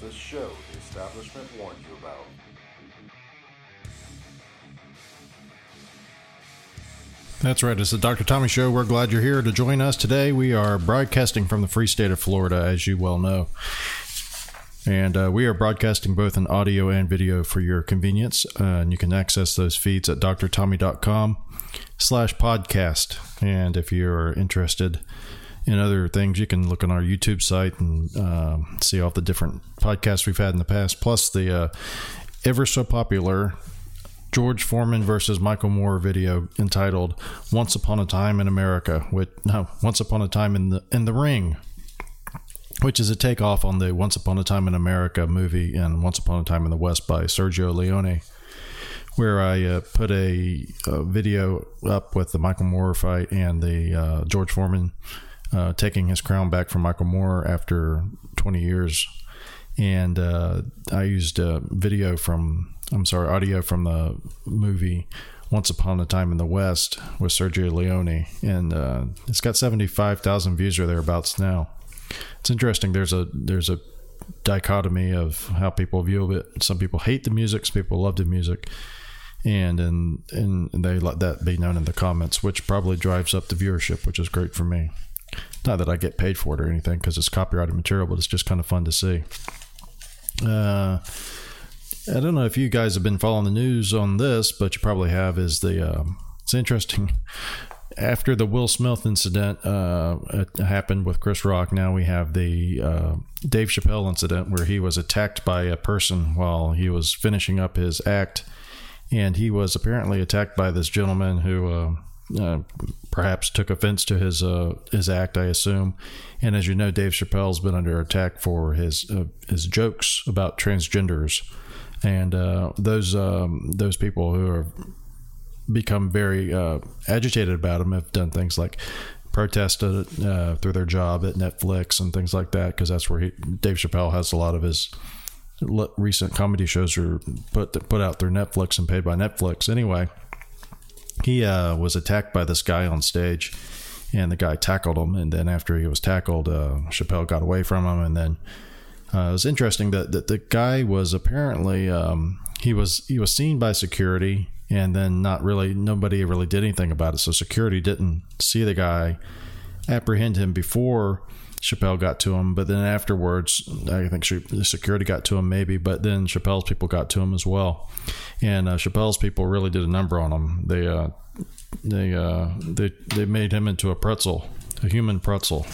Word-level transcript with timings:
this 0.00 0.14
show 0.14 0.50
the 0.72 0.78
establishment 0.78 1.48
warned 1.58 1.78
you 1.80 1.96
about. 1.98 2.24
That's 7.40 7.62
right. 7.62 7.78
It's 7.78 7.92
the 7.92 7.98
Dr. 7.98 8.24
Tommy 8.24 8.48
Show. 8.48 8.70
We're 8.70 8.84
glad 8.84 9.12
you're 9.12 9.22
here 9.22 9.42
to 9.42 9.52
join 9.52 9.80
us 9.80 9.96
today. 9.96 10.32
We 10.32 10.52
are 10.52 10.76
broadcasting 10.76 11.46
from 11.46 11.60
the 11.60 11.68
free 11.68 11.86
state 11.86 12.10
of 12.10 12.18
Florida, 12.18 12.64
as 12.64 12.88
you 12.88 12.98
well 12.98 13.18
know. 13.18 13.48
And 14.84 15.16
uh, 15.16 15.30
we 15.30 15.46
are 15.46 15.54
broadcasting 15.54 16.14
both 16.14 16.36
in 16.36 16.48
audio 16.48 16.88
and 16.88 17.08
video 17.08 17.44
for 17.44 17.60
your 17.60 17.82
convenience. 17.82 18.44
Uh, 18.58 18.64
and 18.64 18.90
you 18.92 18.98
can 18.98 19.12
access 19.12 19.54
those 19.54 19.76
feeds 19.76 20.08
at 20.08 20.18
drtommy.com 20.18 21.36
slash 21.96 22.34
podcast. 22.36 23.42
And 23.42 23.76
if 23.76 23.92
you're 23.92 24.32
interested 24.32 25.00
in 25.68 25.78
other 25.78 26.08
things, 26.08 26.38
you 26.38 26.46
can 26.46 26.66
look 26.66 26.82
on 26.82 26.90
our 26.90 27.02
YouTube 27.02 27.42
site 27.42 27.78
and 27.78 28.16
uh, 28.16 28.56
see 28.80 29.02
all 29.02 29.10
the 29.10 29.20
different 29.20 29.60
podcasts 29.76 30.26
we've 30.26 30.38
had 30.38 30.54
in 30.54 30.58
the 30.58 30.64
past, 30.64 31.00
plus 31.02 31.28
the 31.28 31.54
uh, 31.54 31.68
ever 32.44 32.64
so 32.64 32.82
popular 32.84 33.52
George 34.32 34.62
Foreman 34.62 35.02
versus 35.02 35.38
Michael 35.38 35.68
Moore 35.68 35.98
video 35.98 36.48
entitled 36.58 37.20
"Once 37.52 37.74
Upon 37.74 38.00
a 38.00 38.06
Time 38.06 38.40
in 38.40 38.48
America." 38.48 39.06
With 39.12 39.44
no, 39.44 39.68
"Once 39.82 40.00
Upon 40.00 40.22
a 40.22 40.28
Time 40.28 40.56
in 40.56 40.70
the 40.70 40.82
in 40.90 41.04
the 41.04 41.12
Ring," 41.12 41.58
which 42.80 42.98
is 42.98 43.10
a 43.10 43.16
takeoff 43.16 43.62
on 43.62 43.78
the 43.78 43.94
"Once 43.94 44.16
Upon 44.16 44.38
a 44.38 44.44
Time 44.44 44.68
in 44.68 44.74
America" 44.74 45.26
movie 45.26 45.74
and 45.74 46.02
"Once 46.02 46.18
Upon 46.18 46.40
a 46.40 46.44
Time 46.44 46.64
in 46.64 46.70
the 46.70 46.78
West" 46.78 47.06
by 47.06 47.24
Sergio 47.24 47.74
Leone, 47.74 48.22
where 49.16 49.38
I 49.38 49.62
uh, 49.64 49.80
put 49.92 50.10
a, 50.10 50.66
a, 50.86 51.02
video 51.02 51.66
up 51.86 52.16
with 52.16 52.32
the 52.32 52.38
Michael 52.38 52.64
Moore 52.64 52.94
fight 52.94 53.30
and 53.30 53.62
the 53.62 53.94
uh, 53.94 54.24
George 54.24 54.50
Foreman 54.50 54.92
uh, 55.52 55.72
taking 55.72 56.08
his 56.08 56.20
crown 56.20 56.50
back 56.50 56.68
from 56.68 56.82
Michael 56.82 57.06
Moore 57.06 57.46
after 57.46 58.04
20 58.36 58.60
years. 58.60 59.06
And 59.76 60.18
uh, 60.18 60.62
I 60.90 61.04
used 61.04 61.38
a 61.38 61.60
video 61.70 62.16
from 62.16 62.74
I'm 62.92 63.04
sorry, 63.04 63.28
audio 63.28 63.62
from 63.62 63.84
the 63.84 64.16
movie 64.46 65.06
Once 65.50 65.70
Upon 65.70 66.00
a 66.00 66.06
Time 66.06 66.32
in 66.32 66.38
the 66.38 66.46
West 66.46 66.98
with 67.20 67.32
Sergio 67.32 67.70
Leone, 67.70 68.26
and 68.42 68.72
uh, 68.72 69.04
it's 69.26 69.40
got 69.40 69.56
seventy 69.56 69.86
five 69.86 70.20
thousand 70.20 70.56
views 70.56 70.78
or 70.78 70.86
thereabouts 70.86 71.38
now. 71.38 71.68
It's 72.40 72.50
interesting. 72.50 72.92
There's 72.92 73.12
a 73.12 73.28
there's 73.32 73.68
a 73.68 73.80
dichotomy 74.44 75.12
of 75.12 75.48
how 75.48 75.70
people 75.70 76.02
view 76.02 76.30
it. 76.32 76.62
Some 76.62 76.78
people 76.78 77.00
hate 77.00 77.24
the 77.24 77.30
music, 77.30 77.66
some 77.66 77.74
people 77.74 78.00
love 78.00 78.16
the 78.16 78.24
music, 78.24 78.68
and 79.44 79.78
and 79.80 80.22
and 80.32 80.70
they 80.72 80.98
let 80.98 81.20
that 81.20 81.44
be 81.44 81.58
known 81.58 81.76
in 81.76 81.84
the 81.84 81.92
comments, 81.92 82.42
which 82.42 82.66
probably 82.66 82.96
drives 82.96 83.34
up 83.34 83.48
the 83.48 83.54
viewership, 83.54 84.06
which 84.06 84.18
is 84.18 84.30
great 84.30 84.54
for 84.54 84.64
me. 84.64 84.90
Not 85.66 85.76
that 85.76 85.88
I 85.88 85.96
get 85.96 86.16
paid 86.16 86.38
for 86.38 86.54
it 86.54 86.60
or 86.60 86.70
anything 86.70 86.98
because 86.98 87.18
it's 87.18 87.28
copyrighted 87.28 87.74
material, 87.74 88.06
but 88.06 88.18
it's 88.18 88.26
just 88.26 88.46
kind 88.46 88.60
of 88.60 88.66
fun 88.66 88.84
to 88.84 88.92
see. 88.92 89.24
Uh, 90.44 90.98
I 92.14 92.20
don't 92.20 92.34
know 92.34 92.44
if 92.44 92.56
you 92.56 92.68
guys 92.68 92.94
have 92.94 93.02
been 93.02 93.18
following 93.18 93.44
the 93.44 93.50
news 93.50 93.92
on 93.92 94.16
this, 94.16 94.52
but 94.52 94.74
you 94.74 94.80
probably 94.80 95.10
have. 95.10 95.38
Is 95.38 95.60
the 95.60 96.00
um, 96.00 96.18
it's 96.42 96.54
interesting. 96.54 97.12
After 97.96 98.36
the 98.36 98.46
Will 98.46 98.68
Smith 98.68 99.04
incident 99.04 99.58
uh, 99.66 100.18
happened 100.58 101.04
with 101.04 101.18
Chris 101.18 101.44
Rock, 101.44 101.72
now 101.72 101.92
we 101.92 102.04
have 102.04 102.32
the 102.32 102.80
uh, 102.80 103.16
Dave 103.40 103.68
Chappelle 103.68 104.08
incident 104.08 104.50
where 104.50 104.66
he 104.66 104.78
was 104.78 104.96
attacked 104.96 105.44
by 105.44 105.62
a 105.64 105.76
person 105.76 106.36
while 106.36 106.72
he 106.72 106.88
was 106.88 107.12
finishing 107.12 107.58
up 107.58 107.76
his 107.76 108.00
act, 108.06 108.44
and 109.10 109.36
he 109.36 109.50
was 109.50 109.74
apparently 109.74 110.20
attacked 110.20 110.56
by 110.56 110.70
this 110.70 110.88
gentleman 110.88 111.38
who 111.38 111.98
uh, 112.38 112.60
perhaps 113.10 113.50
took 113.50 113.70
offense 113.70 114.04
to 114.06 114.18
his 114.18 114.42
uh, 114.42 114.74
his 114.90 115.08
act, 115.08 115.38
I 115.38 115.44
assume. 115.44 115.94
And 116.42 116.54
as 116.54 116.66
you 116.66 116.74
know, 116.74 116.90
Dave 116.90 117.12
Chappelle's 117.12 117.60
been 117.60 117.74
under 117.74 118.00
attack 118.00 118.40
for 118.40 118.74
his 118.74 119.10
uh, 119.10 119.24
his 119.48 119.66
jokes 119.66 120.22
about 120.26 120.58
transgenders 120.58 121.42
and 122.02 122.34
uh, 122.34 122.72
those 122.78 123.14
um, 123.14 123.70
those 123.72 123.96
people 123.96 124.34
who 124.34 124.52
have 124.52 124.72
become 125.70 126.10
very 126.10 126.52
uh, 126.52 126.78
agitated 127.08 127.54
about 127.54 127.80
him 127.80 127.92
have 127.92 128.10
done 128.12 128.30
things 128.30 128.56
like 128.56 128.78
protested 129.32 130.06
through 130.08 130.72
their 130.72 130.86
job 130.86 131.24
at 131.24 131.34
Netflix 131.34 132.00
and 132.00 132.12
things 132.12 132.32
like 132.32 132.52
that 132.52 132.68
because 132.68 132.88
that's 132.88 133.10
where 133.10 133.20
he, 133.20 133.30
Dave 133.60 133.76
Chappelle 133.76 134.12
has 134.12 134.32
a 134.32 134.36
lot 134.36 134.54
of 134.54 134.62
his 134.62 134.90
recent 135.60 136.34
comedy 136.34 136.66
shows 136.66 136.96
are 136.96 137.20
put 137.52 137.72
put 137.88 138.00
out 138.00 138.18
through 138.18 138.30
Netflix 138.30 138.78
and 138.78 138.88
paid 138.88 139.04
by 139.04 139.14
Netflix. 139.14 139.68
Anyway, 139.68 140.08
he 141.24 141.44
uh, 141.44 141.76
was 141.76 141.96
attacked 141.96 142.32
by 142.32 142.44
this 142.44 142.62
guy 142.62 142.86
on 142.86 143.02
stage, 143.02 143.52
and 144.12 144.32
the 144.32 144.36
guy 144.36 144.56
tackled 144.56 144.96
him. 144.96 145.14
And 145.14 145.32
then 145.32 145.48
after 145.48 145.78
he 145.78 145.86
was 145.86 146.00
tackled, 146.00 146.48
uh, 146.48 146.80
Chappelle 146.90 147.26
got 147.26 147.42
away 147.42 147.62
from 147.62 147.84
him, 147.84 148.00
and 148.00 148.16
then 148.16 148.36
uh, 149.14 149.28
it 149.28 149.32
was 149.32 149.46
interesting 149.46 149.90
that, 149.90 150.12
that 150.12 150.26
the 150.26 150.38
guy 150.38 150.82
was 150.82 151.14
apparently 151.14 151.88
um, 151.88 152.40
he 152.60 152.74
was 152.74 153.06
he 153.06 153.18
was 153.18 153.34
seen 153.34 153.58
by 153.58 153.72
security 153.72 154.48
and 154.70 154.94
then 154.94 155.22
not 155.22 155.42
really 155.42 155.72
nobody 155.72 156.24
really 156.24 156.46
did 156.46 156.62
anything 156.62 156.90
about 156.90 157.14
it 157.14 157.18
so 157.18 157.32
security 157.32 157.80
didn't 157.80 158.22
see 158.38 158.64
the 158.64 158.74
guy 158.74 159.18
apprehend 159.88 160.36
him 160.36 160.52
before 160.52 161.22
Chappelle 161.60 161.98
got 161.98 162.20
to 162.20 162.34
him 162.34 162.54
but 162.54 162.68
then 162.68 162.84
afterwards 162.84 163.68
I 163.90 164.08
think 164.08 164.48
the 164.48 164.64
security 164.64 165.04
got 165.04 165.24
to 165.26 165.36
him 165.38 165.48
maybe 165.48 165.76
but 165.76 166.02
then 166.02 166.26
Chappelle's 166.26 166.64
people 166.64 166.88
got 166.88 167.10
to 167.10 167.20
him 167.20 167.34
as 167.34 167.44
well 167.46 167.90
and 168.42 168.68
uh, 168.68 168.76
Chappelle's 168.76 169.18
people 169.18 169.46
really 169.46 169.70
did 169.70 169.82
a 169.82 169.90
number 169.90 170.18
on 170.18 170.32
him 170.32 170.64
they 170.66 170.86
uh, 170.86 171.08
they 171.84 172.14
uh, 172.14 172.50
they 172.60 172.92
they 173.14 173.24
made 173.24 173.52
him 173.52 173.68
into 173.68 173.90
a 173.90 173.96
pretzel 173.96 174.48
a 174.82 174.88
human 174.88 175.20
pretzel 175.20 175.64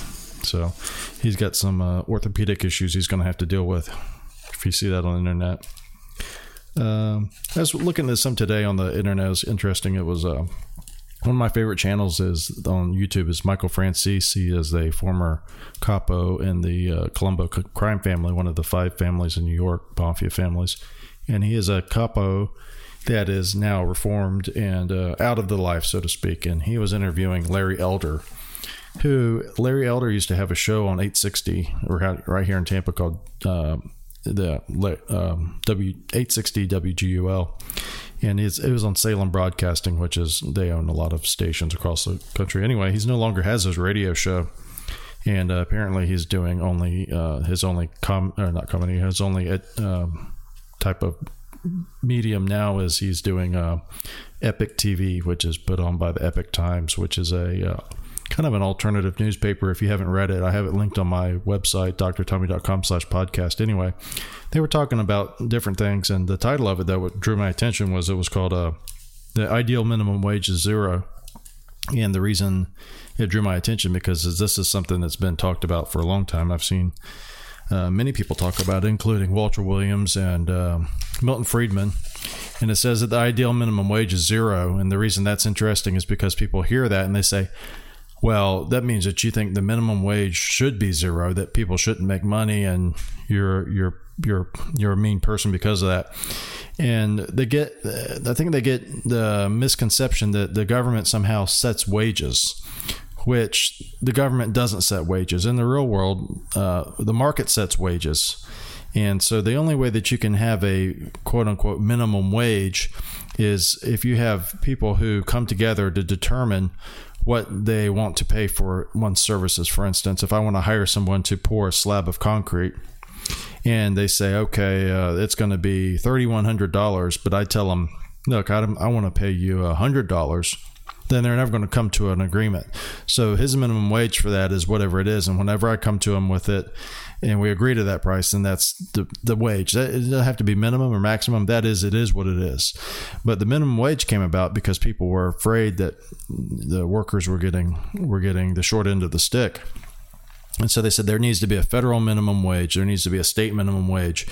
so 0.43 0.73
he's 1.21 1.37
got 1.37 1.57
some 1.57 1.81
uh, 1.81 2.03
orthopedic 2.03 2.65
issues 2.65 2.95
he's 2.95 3.07
going 3.07 3.21
to 3.21 3.27
have 3.27 3.39
to 3.39 3.47
deal 3.47 3.65
with 3.65 3.89
if 4.65 4.67
you 4.67 4.73
see 4.73 4.89
that 4.89 5.05
on 5.05 5.13
the 5.13 5.31
internet. 5.31 5.67
Um, 6.77 7.31
I 7.55 7.61
was 7.61 7.75
looking 7.75 8.09
at 8.09 8.17
some 8.17 8.35
today 8.35 8.65
on 8.65 8.77
the 8.77 8.97
internet. 8.97 9.27
It 9.27 9.29
was 9.29 9.45
interesting. 9.45 9.95
It 9.95 10.07
was 10.07 10.25
uh, 10.25 10.47
one 11.25 11.37
of 11.37 11.39
my 11.39 11.49
favorite 11.49 11.79
channels 11.79 12.21
is 12.21 12.51
on 12.67 12.93
YouTube 12.93 13.31
is 13.31 13.45
Michael 13.45 13.71
Franzese. 13.71 14.35
He 14.35 14.55
is 14.55 14.75
a 14.75 14.91
former 14.91 15.43
capo 15.81 16.37
in 16.37 16.61
the 16.61 16.93
uh, 16.93 17.09
Colombo 17.15 17.49
crime 17.49 18.01
family, 18.01 18.33
one 18.33 18.47
of 18.47 18.57
the 18.57 18.63
five 18.63 18.99
families 18.99 19.39
in 19.39 19.45
New 19.45 19.55
York, 19.55 19.99
mafia 19.99 20.29
families, 20.29 20.77
and 21.27 21.43
he 21.43 21.55
is 21.55 21.71
a 21.71 21.81
capo 21.81 22.53
that 23.07 23.31
is 23.31 23.55
now 23.55 23.83
reformed 23.83 24.49
and 24.49 24.93
uh, 24.93 25.17
out 25.19 25.39
of 25.39 25.49
the 25.49 25.57
life, 25.57 25.85
so 25.85 26.01
to 26.01 26.09
speak. 26.09 26.45
And 26.45 26.63
he 26.65 26.77
was 26.77 26.93
interviewing 26.93 27.49
Larry 27.49 27.79
Elder, 27.79 28.23
who 29.01 29.45
Larry 29.57 29.87
Elder 29.87 30.11
used 30.11 30.29
to 30.29 30.37
have 30.37 30.51
a 30.51 30.55
show 30.55 30.87
on 30.87 31.01
860 31.01 31.75
right 31.87 32.47
here 32.47 32.59
in 32.59 32.65
Tampa 32.67 32.93
called 32.93 33.19
uh, 33.47 33.79
the 34.25 34.63
um, 35.09 35.61
W 35.67 35.91
860 35.91 36.69
WGUL, 36.69 37.61
and 38.23 38.41
it 38.41 38.59
was 38.59 38.85
on 38.85 38.97
Salem 38.97 39.31
Broadcasting, 39.31 39.99
which 39.99 40.17
is 40.17 40.41
they 40.41 40.71
own 40.71 40.89
a 40.89 40.93
lot 40.93 41.13
of 41.13 41.27
stations 41.27 41.75
across 41.75 42.05
the 42.05 42.23
country. 42.35 42.65
Anyway, 42.65 42.93
he's 42.93 43.07
no 43.07 43.17
longer 43.17 43.43
has 43.43 43.65
his 43.65 43.79
radio 43.79 44.15
show, 44.15 44.49
and 45.27 45.51
uh, 45.51 45.57
apparently 45.57 46.07
he's 46.07 46.27
doing 46.27 46.61
only 46.61 47.11
uh, 47.11 47.41
his 47.41 47.65
only 47.65 47.91
com 48.01 48.33
or 48.39 48.51
not 48.53 48.69
comedy 48.69 48.99
his 48.99 49.21
only 49.21 49.51
um, 49.79 50.33
type 50.81 51.03
of 51.03 51.17
medium 52.03 52.47
now 52.47 52.79
is 52.79 52.99
he's 52.99 53.23
doing 53.23 53.57
uh, 53.57 53.79
Epoch 54.43 54.77
TV, 54.77 55.25
which 55.25 55.45
is 55.45 55.57
put 55.57 55.81
on 55.81 55.97
by 55.97 56.13
the 56.13 56.25
Epoch 56.25 56.53
Times, 56.53 56.99
which 56.99 57.17
is 57.19 57.33
a 57.33 57.75
uh, 57.75 57.81
kind 58.31 58.47
of 58.47 58.55
an 58.55 58.63
alternative 58.63 59.19
newspaper. 59.21 59.71
If 59.71 59.83
you 59.83 59.89
haven't 59.89 60.11
read 60.11 60.31
it, 60.31 60.43
I 60.43 60.51
have 60.53 60.67
it 60.67 60.73
linked 60.73 60.99
on 60.99 61.07
my 61.07 61.35
website, 61.47 61.95
drtommy.com 61.95 62.85
slash 62.85 63.07
podcast. 63.07 63.61
Anyway, 63.61 63.95
they 64.51 64.61
were 64.61 64.69
talking 64.69 65.01
about 65.01 65.49
different 65.49 65.79
things. 65.79 66.11
And 66.11 66.29
the 66.29 66.37
title 66.37 66.69
of 66.69 66.81
it 66.81 66.87
that 66.87 67.01
what 67.01 67.21
drew 67.21 67.37
my 67.37 67.49
attention 67.49 67.93
was 67.93 68.09
it 68.09 68.15
was 68.15 68.29
called 68.29 68.53
uh, 68.53 68.73
The 69.35 69.49
Ideal 69.49 69.85
Minimum 69.85 70.23
Wage 70.23 70.49
is 70.49 70.63
Zero. 70.63 71.05
And 71.95 72.15
the 72.15 72.21
reason 72.21 72.69
it 73.19 73.27
drew 73.27 73.43
my 73.43 73.57
attention 73.57 73.93
because 73.93 74.39
this 74.39 74.59
is 74.59 74.69
something 74.69 75.01
that's 75.01 75.17
been 75.17 75.37
talked 75.37 75.65
about 75.65 75.93
for 75.93 76.01
a 76.01 76.07
long 76.07 76.25
time. 76.25 76.51
I've 76.51 76.65
seen 76.65 76.93
uh, 77.71 77.91
many 77.91 78.13
people 78.13 78.37
talk 78.37 78.59
about 78.59 78.85
including 78.85 79.33
Walter 79.33 79.63
Williams 79.63 80.17
and 80.17 80.51
uh, 80.51 80.81
Milton 81.23 81.45
Friedman. 81.45 81.93
And 82.61 82.71
it 82.71 82.77
says 82.77 83.01
that 83.01 83.09
the 83.09 83.17
ideal 83.17 83.53
minimum 83.53 83.89
wage 83.89 84.13
is 84.13 84.27
zero. 84.27 84.79
And 84.79 84.91
the 84.91 84.99
reason 84.99 85.25
that's 85.25 85.47
interesting 85.47 85.97
is 85.97 86.05
because 86.05 86.35
people 86.35 86.63
hear 86.63 86.89
that 86.89 87.05
and 87.05 87.15
they 87.15 87.23
say, 87.23 87.49
well, 88.25 88.65
that 88.65 88.85
means 88.85 89.05
that 89.05 89.23
you 89.23 89.31
think 89.31 89.53
the 89.53 89.61
minimum 89.61 90.03
wage 90.03 90.35
should 90.35 90.79
be 90.79 90.93
zero, 90.93 91.35
that 91.35 91.53
people 91.53 91.77
shouldn't 91.77 92.09
make 92.09 92.25
money, 92.25 92.65
and 92.65 92.95
you're 93.29 93.69
you're 93.69 94.01
you're 94.25 94.49
you're 94.79 94.93
a 94.93 94.97
mean 94.97 95.21
person 95.21 95.53
because 95.53 95.83
of 95.83 95.89
that. 95.89 96.07
And 96.79 97.19
they 97.19 97.45
get, 97.45 97.75
I 97.85 98.33
think 98.33 98.53
they 98.53 98.63
get 98.63 99.05
the 99.05 99.51
misconception 99.51 100.31
that 100.31 100.55
the 100.55 100.65
government 100.65 101.07
somehow 101.07 101.45
sets 101.45 101.87
wages, 101.87 102.63
which 103.27 103.95
the 104.01 104.13
government 104.13 104.55
doesn't 104.55 104.81
set 104.81 105.05
wages. 105.05 105.45
In 105.45 105.57
the 105.57 105.67
real 105.67 105.87
world, 105.87 106.41
uh, 106.57 106.93
the 106.99 107.13
market 107.13 107.51
sets 107.51 107.79
wages. 107.79 108.43
And 108.95 109.23
so 109.23 109.43
the 109.43 109.55
only 109.55 109.75
way 109.75 109.91
that 109.91 110.11
you 110.11 110.17
can 110.17 110.33
have 110.35 110.65
a 110.65 110.95
quote 111.25 111.47
unquote 111.47 111.81
minimum 111.81 112.33
wage 112.33 112.91
is 113.39 113.79
if 113.83 114.03
you 114.03 114.17
have 114.17 114.55
people 114.63 114.95
who 114.95 115.23
come 115.25 115.45
together 115.45 115.91
to 115.91 116.03
determine 116.03 116.71
what 117.25 117.65
they 117.65 117.89
want 117.89 118.17
to 118.19 118.25
pay 118.25 118.47
for 118.47 118.89
one's 118.95 119.21
services. 119.21 119.69
For 119.69 119.87
instance, 119.87 120.23
if 120.23 120.33
I 120.33 120.39
want 120.39 120.57
to 120.57 120.61
hire 120.61 120.87
someone 120.87 121.23
to 121.25 121.37
pour 121.37 121.69
a 121.69 121.73
slab 121.73 122.09
of 122.09 122.19
concrete, 122.19 122.75
and 123.65 123.97
they 123.97 124.07
say, 124.07 124.35
okay, 124.35 124.91
uh, 124.91 125.15
it's 125.15 125.35
going 125.35 125.51
to 125.51 125.59
be 125.59 125.97
$3,100, 125.97 127.25
but 127.25 127.33
I 127.33 127.45
tell 127.45 127.71
them, 127.71 127.89
look, 128.27 128.51
I, 128.51 128.59
I 128.59 128.89
want 128.89 129.07
to 129.07 129.19
pay 129.19 129.31
you 129.31 129.57
$100 129.57 130.57
then 131.09 131.23
they're 131.23 131.37
never 131.37 131.51
going 131.51 131.63
to 131.63 131.69
come 131.69 131.91
to 131.91 132.11
an 132.11 132.21
agreement. 132.21 132.67
So 133.07 133.37
his 133.37 133.57
minimum 133.57 133.91
wage 133.91 134.21
for 134.21 134.31
that 134.31 134.53
is 134.53 134.67
whatever 134.67 135.01
it 135.01 135.09
is. 135.09 135.29
And 135.29 135.39
whenever 135.39 135.69
I 135.69 135.77
come 135.77 135.99
to 136.01 136.15
him 136.15 136.29
with 136.29 136.49
it 136.49 136.67
and 137.25 137.41
we 137.41 137.51
agree 137.51 137.75
to 137.75 137.83
that 137.85 138.03
price, 138.03 138.31
then 138.33 138.43
that's 138.43 138.75
the, 138.93 139.07
the 139.23 139.35
wage. 139.35 139.73
That, 139.73 139.91
it 139.91 140.01
doesn't 140.01 140.25
have 140.25 140.37
to 140.37 140.45
be 140.45 140.55
minimum 140.55 140.93
or 140.93 141.01
maximum. 141.01 141.47
That 141.47 141.65
is, 141.65 141.83
it 141.83 141.95
is 141.95 142.13
what 142.13 142.27
it 142.27 142.37
is. 142.37 142.75
But 143.25 143.39
the 143.39 143.47
minimum 143.47 143.79
wage 143.79 144.07
came 144.07 144.21
about 144.21 144.55
because 144.55 144.79
people 144.79 145.09
were 145.09 145.29
afraid 145.29 145.79
that 145.79 145.97
the 146.29 146.87
workers 146.87 147.27
were 147.27 147.39
getting 147.39 147.79
were 147.95 148.21
getting 148.21 148.55
the 148.55 148.63
short 148.63 148.87
end 148.87 149.03
of 149.03 149.11
the 149.11 149.19
stick. 149.19 149.63
And 150.61 150.71
so 150.71 150.81
they 150.81 150.91
said 150.91 151.07
there 151.07 151.19
needs 151.19 151.41
to 151.41 151.49
be 151.49 151.57
a 151.57 151.65
federal 151.65 151.99
minimum 151.99 152.45
wage, 152.45 152.77
there 152.77 152.85
needs 152.85 153.03
to 153.05 153.11
be 153.11 153.19
a 153.19 153.25
state 153.25 153.55
minimum 153.55 153.89
wage. 153.89 154.27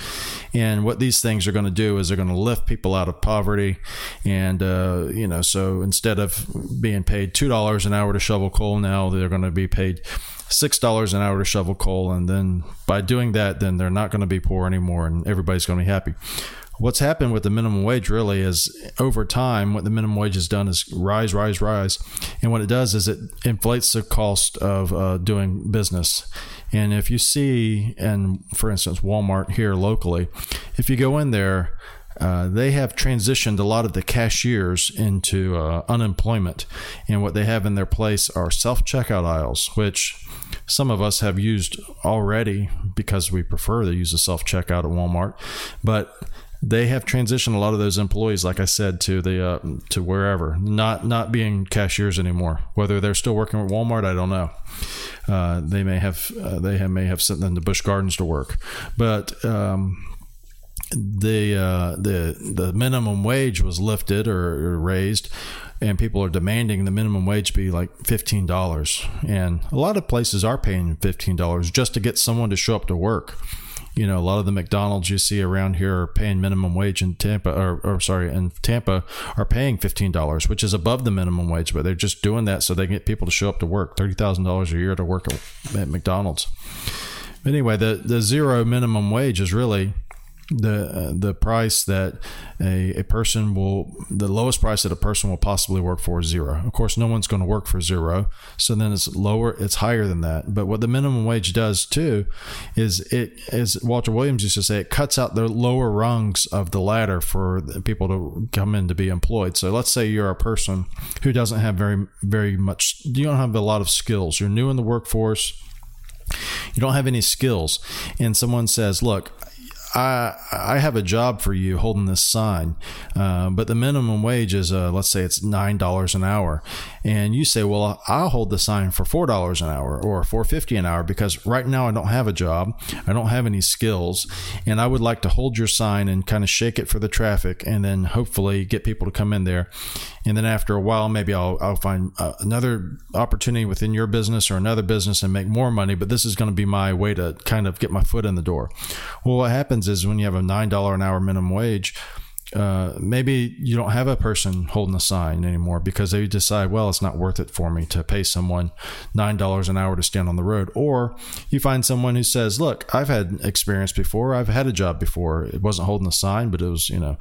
And 0.55 0.85
what 0.85 1.00
these 1.00 1.21
things 1.21 1.49
are 1.49 1.53
going 1.53 1.65
to 1.65 1.71
do 1.71 1.99
is 1.99 2.09
they're 2.09 2.17
going 2.17 2.29
to 2.29 2.37
lift 2.37 2.67
people 2.67 2.94
out 2.94 3.09
of 3.09 3.21
poverty. 3.21 3.79
And, 4.25 4.62
uh, 4.62 5.09
you 5.12 5.27
know, 5.27 5.43
so 5.43 5.83
instead 5.83 6.21
of 6.21 6.47
being 6.81 7.03
paid 7.03 7.35
$2 7.35 7.87
an 7.87 7.93
hour 7.93 8.12
to 8.12 8.21
shovel 8.21 8.50
coal, 8.50 8.79
now 8.79 9.11
they're 9.11 9.29
going 9.29 9.43
to 9.43 9.50
be 9.50 9.67
paid 9.67 10.03
$6 10.52 11.14
an 11.14 11.20
hour 11.20 11.38
to 11.38 11.44
shovel 11.44 11.75
coal. 11.75 12.12
And 12.12 12.28
then 12.28 12.64
by 12.87 13.00
doing 13.00 13.32
that, 13.32 13.60
then 13.60 13.76
they're 13.76 13.90
not 13.90 14.10
going 14.10 14.20
to 14.20 14.26
be 14.26 14.40
poor 14.40 14.66
anymore 14.66 15.06
and 15.06 15.26
everybody's 15.26 15.66
going 15.66 15.78
to 15.78 15.84
be 15.84 15.90
happy 15.90 16.14
what's 16.78 16.99
happened 16.99 17.32
with 17.32 17.44
the 17.44 17.50
minimum 17.50 17.84
wage 17.84 18.08
really 18.08 18.40
is 18.40 18.75
over 18.99 19.25
time 19.25 19.72
what 19.72 19.84
the 19.84 19.90
minimum 19.90 20.16
wage 20.16 20.34
has 20.34 20.49
done 20.49 20.66
is 20.66 20.90
rise 20.93 21.32
rise 21.32 21.60
rise 21.60 21.99
and 22.40 22.50
what 22.50 22.60
it 22.60 22.66
does 22.66 22.94
is 22.94 23.06
it 23.06 23.19
inflates 23.44 23.93
the 23.93 24.02
cost 24.02 24.56
of 24.58 24.93
uh, 24.93 25.19
doing 25.19 25.70
business 25.70 26.26
and 26.72 26.93
if 26.93 27.10
you 27.10 27.19
see 27.19 27.94
and 27.98 28.43
for 28.55 28.70
instance 28.70 29.00
walmart 29.00 29.52
here 29.52 29.75
locally 29.75 30.26
if 30.76 30.90
you 30.90 30.96
go 30.96 31.19
in 31.19 31.31
there 31.31 31.78
uh, 32.20 32.48
they 32.48 32.72
have 32.72 32.94
transitioned 32.94 33.58
a 33.58 33.64
lot 33.64 33.84
of 33.84 33.93
the 33.94 34.02
cashiers 34.02 34.90
into 34.90 35.56
uh, 35.56 35.82
unemployment, 35.88 36.66
and 37.08 37.22
what 37.22 37.32
they 37.32 37.46
have 37.46 37.64
in 37.64 37.75
their 37.75 37.87
place 37.87 38.28
are 38.31 38.50
self 38.50 38.84
checkout 38.84 39.25
aisles, 39.25 39.70
which 39.76 40.22
some 40.67 40.91
of 40.91 41.00
us 41.00 41.20
have 41.20 41.38
used 41.38 41.79
already 42.05 42.70
because 42.94 43.32
we 43.32 43.43
prefer 43.43 43.85
to 43.85 43.94
use 43.94 44.12
a 44.12 44.19
self 44.19 44.44
checkout 44.44 44.81
at 44.81 44.85
Walmart. 44.85 45.35
But 45.82 46.14
they 46.62 46.87
have 46.87 47.05
transitioned 47.05 47.55
a 47.55 47.59
lot 47.59 47.73
of 47.73 47.81
those 47.81 47.99
employees, 47.99 48.44
like 48.44 48.61
I 48.61 48.67
said, 48.67 49.00
to 49.03 49.20
the 49.20 49.44
uh, 49.44 49.59
to 49.91 50.03
wherever, 50.03 50.56
not 50.61 51.05
not 51.05 51.32
being 51.32 51.67
cashiers 51.67 52.19
anymore. 52.19 52.61
Whether 52.75 53.00
they're 53.00 53.14
still 53.14 53.35
working 53.35 53.61
at 53.61 53.70
Walmart, 53.70 54.05
I 54.05 54.14
don't 54.14 54.31
know. 54.31 54.50
Uh, 55.26 55.61
they 55.64 55.82
may 55.82 55.99
have 55.99 56.31
uh, 56.41 56.61
they 56.61 56.79
have, 56.79 56.91
may 56.91 57.06
have 57.06 57.20
sent 57.20 57.41
them 57.41 57.56
to 57.56 57.61
Busch 57.61 57.81
Gardens 57.81 58.17
to 58.17 58.25
work, 58.25 58.58
but. 58.97 59.44
Um, 59.44 60.08
the 60.94 61.56
uh, 61.56 61.97
the 61.97 62.53
the 62.55 62.73
minimum 62.75 63.25
wage 63.25 63.62
was 63.62 63.81
lifted 63.81 64.29
or, 64.29 64.73
or 64.73 64.79
raised, 64.79 65.31
and 65.82 65.99
people 65.99 66.23
are 66.23 66.31
demanding 66.31 66.84
the 66.84 66.90
minimum 66.90 67.26
wage 67.26 67.52
be 67.52 67.70
like 67.70 67.90
fifteen 68.06 68.46
dollars. 68.46 69.05
And 69.26 69.61
a 69.70 69.76
lot 69.76 69.96
of 69.96 70.08
places 70.08 70.44
are 70.44 70.56
paying 70.56 70.96
fifteen 70.96 71.37
dollars 71.37 71.70
just 71.70 71.93
to 71.94 72.00
get 72.00 72.19
someone 72.19 72.50
to 72.50 72.56
show 72.56 72.76
up 72.76 72.87
to 72.87 72.96
work 72.96 73.37
you 73.94 74.06
know, 74.06 74.19
a 74.19 74.20
lot 74.20 74.38
of 74.38 74.46
the 74.46 74.52
McDonald's 74.52 75.11
you 75.11 75.19
see 75.19 75.43
around 75.43 75.76
here 75.76 75.94
are 76.00 76.06
paying 76.06 76.40
minimum 76.40 76.75
wage 76.75 77.02
in 77.02 77.14
Tampa, 77.14 77.50
or, 77.50 77.79
or 77.84 78.00
sorry, 78.00 78.32
in 78.32 78.50
Tampa 78.62 79.05
are 79.37 79.44
paying 79.44 79.76
fifteen 79.76 80.11
dollars, 80.11 80.49
which 80.49 80.64
is 80.64 80.73
above 80.73 81.05
the 81.05 81.11
minimum 81.11 81.50
wage, 81.50 81.75
but 81.75 81.84
they're 81.84 81.94
just 81.94 82.23
doing 82.23 82.46
that 82.46 82.62
so 82.62 82.73
they 82.73 82.87
can 82.87 82.94
get 82.94 83.05
people 83.05 83.26
to 83.26 83.31
show 83.31 83.50
up 83.50 83.58
to 83.58 83.67
work. 83.67 83.96
Thirty 83.96 84.14
thousand 84.14 84.44
dollars 84.44 84.73
a 84.73 84.79
year 84.79 84.94
to 84.94 85.05
work 85.05 85.26
at 85.76 85.88
McDonald's. 85.88 86.49
Anyway, 87.44 87.76
the 87.76 88.00
the 88.02 88.23
zero 88.23 88.64
minimum 88.64 89.11
wage 89.11 89.40
is 89.40 89.52
really 89.52 89.93
the 90.50 90.87
uh, 90.89 91.12
the 91.15 91.35
price 91.35 91.85
that 91.85 92.19
a, 92.61 92.94
a 92.94 93.05
person 93.05 93.55
will 93.55 93.94
the 94.11 94.29
lowest 94.29 94.61
price 94.61 94.83
that 94.83 94.93
a 94.93 94.97
person 94.97 95.31
will 95.31 95.37
possibly 95.37 95.81
work 95.81 96.00
for 96.00 96.21
is 96.21 96.27
zero. 96.27 96.62
Of 96.65 96.73
course 96.73 96.97
no 96.97 97.06
one's 97.06 97.27
going 97.27 97.41
to 97.41 97.47
work 97.47 97.67
for 97.67 97.81
zero 97.81 98.29
so 98.56 98.75
then 98.75 98.93
it's 98.93 99.15
lower 99.15 99.56
it's 99.59 99.77
higher 99.77 100.06
than 100.06 100.21
that. 100.23 100.55
But 100.55 100.67
what 100.67 100.81
the 100.81 100.89
minimum 100.89 101.25
wage 101.25 101.53
does 101.53 101.87
too 101.87 102.27
is 102.77 103.00
it 103.12 103.33
as 103.53 103.79
walter 103.83 104.11
williams 104.11 104.43
used 104.43 104.55
to 104.55 104.62
say 104.62 104.79
it 104.79 104.91
cuts 104.91 105.19
out 105.19 105.35
the 105.35 105.49
lower 105.49 105.91
rungs 105.91 106.47
of 106.47 106.71
the 106.71 106.81
ladder 106.81 107.21
for 107.21 107.62
people 107.85 108.09
to 108.09 108.49
come 108.53 108.75
in 108.75 108.89
to 108.89 108.94
be 108.94 109.09
employed. 109.09 109.56
So 109.56 109.71
let's 109.71 109.91
say 109.91 110.06
you're 110.06 110.31
a 110.31 110.37
person 110.37 110.87
who 111.23 111.33
doesn't 111.33 111.61
have 111.61 111.77
very 111.77 112.06
very 112.23 112.56
much 112.56 113.03
you 113.05 113.25
don't 113.25 113.37
have 113.37 113.55
a 113.55 113.61
lot 113.61 113.81
of 113.81 113.89
skills. 113.89 114.41
You're 114.41 114.49
new 114.49 114.71
in 114.71 114.77
the 114.77 114.83
workforce. 114.83 115.59
You 116.75 116.81
don't 116.81 116.94
have 116.94 117.06
any 117.06 117.21
skills. 117.21 117.79
And 118.19 118.37
someone 118.37 118.67
says 118.67 119.03
look 119.03 119.33
I 119.94 120.35
I 120.50 120.79
have 120.79 120.97
a 120.97 121.03
job 121.03 121.41
for 121.41 121.53
you 121.53 121.79
holding 121.79 122.06
this 122.06 122.21
sign, 122.21 122.77
uh, 123.15 123.50
but 123.50 123.67
the 123.67 123.75
minimum 123.75 124.23
wage 124.23 124.55
is 124.55 124.73
uh, 124.73 124.91
let's 124.91 125.09
say 125.09 125.23
it's 125.23 125.43
nine 125.43 125.79
dollars 125.79 126.15
an 126.15 126.25
hour, 126.25 126.62
and 127.04 127.34
you 127.34 127.44
say, 127.44 127.64
well, 127.64 128.02
I'll 128.06 128.28
hold 128.28 128.50
the 128.50 128.58
sign 128.58 128.90
for 128.90 129.04
four 129.04 129.26
dollars 129.26 129.60
an 129.60 129.69
hour 129.69 130.00
or 130.02 130.22
four 130.25 130.44
fifty 130.44 130.76
an 130.76 130.87
hour 130.87 131.02
because 131.02 131.44
right 131.46 131.66
now 131.66 131.88
I 131.88 131.93
don't 131.93 132.08
have 132.08 132.26
a 132.26 132.32
job, 132.32 132.81
I 133.06 133.12
don't 133.12 133.28
have 133.28 133.46
any 133.46 133.60
skills, 133.60 134.26
and 134.66 134.81
I 134.81 134.87
would 134.87 135.00
like 135.00 135.22
to 135.22 135.28
hold 135.28 135.58
your 135.58 135.66
sign 135.66 136.08
and 136.08 136.26
kind 136.26 136.44
of 136.44 136.50
shake 136.50 136.78
it 136.78 136.88
for 136.88 136.99
the 136.99 137.08
traffic, 137.08 137.64
and 137.66 137.84
then 137.84 138.04
hopefully 138.04 138.64
get 138.64 138.84
people 138.84 139.06
to 139.06 139.10
come 139.10 139.32
in 139.32 139.44
there, 139.44 139.70
and 140.25 140.37
then 140.37 140.44
after 140.44 140.75
a 140.75 140.81
while 140.81 141.08
maybe 141.08 141.34
I'll 141.34 141.58
I'll 141.60 141.76
find 141.76 142.12
uh, 142.19 142.34
another 142.40 142.99
opportunity 143.14 143.64
within 143.64 143.94
your 143.94 144.06
business 144.06 144.50
or 144.50 144.56
another 144.56 144.82
business 144.82 145.22
and 145.22 145.32
make 145.32 145.46
more 145.46 145.70
money, 145.70 145.94
but 145.94 146.08
this 146.08 146.25
is 146.25 146.37
going 146.37 146.50
to 146.50 146.55
be 146.55 146.64
my 146.64 146.93
way 146.93 147.14
to 147.14 147.37
kind 147.44 147.66
of 147.66 147.78
get 147.78 147.90
my 147.90 148.02
foot 148.02 148.25
in 148.25 148.34
the 148.34 148.43
door. 148.43 148.70
Well, 149.25 149.37
what 149.38 149.50
happens 149.50 149.88
is 149.88 150.06
when 150.06 150.19
you 150.19 150.25
have 150.25 150.34
a 150.34 150.43
nine 150.43 150.69
dollar 150.69 150.94
an 150.94 151.02
hour 151.02 151.20
minimum 151.20 151.50
wage, 151.50 151.94
uh, 152.54 152.94
maybe 153.00 153.56
you 153.58 153.76
don't 153.76 153.93
have 153.93 154.06
a 154.06 154.16
person 154.16 154.64
holding 154.64 154.94
a 154.94 155.00
sign 155.00 155.44
anymore 155.44 155.81
because 155.81 156.10
they 156.10 156.26
decide, 156.26 156.70
well, 156.70 156.88
it's 156.88 157.02
not 157.02 157.16
worth 157.16 157.40
it 157.40 157.50
for 157.50 157.70
me 157.70 157.87
to 157.87 158.04
pay 158.04 158.22
someone 158.22 158.72
nine 159.14 159.37
dollars 159.37 159.69
an 159.69 159.76
hour 159.76 159.96
to 159.96 160.02
stand 160.02 160.28
on 160.28 160.37
the 160.37 160.44
road. 160.44 160.70
Or 160.75 161.16
you 161.50 161.60
find 161.60 161.84
someone 161.84 162.14
who 162.14 162.22
says, 162.22 162.60
look, 162.60 162.94
I've 162.94 163.08
had 163.08 163.38
experience 163.43 163.93
before, 163.93 164.34
I've 164.34 164.49
had 164.49 164.66
a 164.66 164.72
job 164.72 165.00
before. 165.00 165.44
It 165.44 165.62
wasn't 165.62 165.87
holding 165.87 166.08
a 166.08 166.12
sign, 166.12 166.50
but 166.50 166.62
it 166.62 166.69
was, 166.69 166.90
you 166.90 167.00
know, 167.00 167.16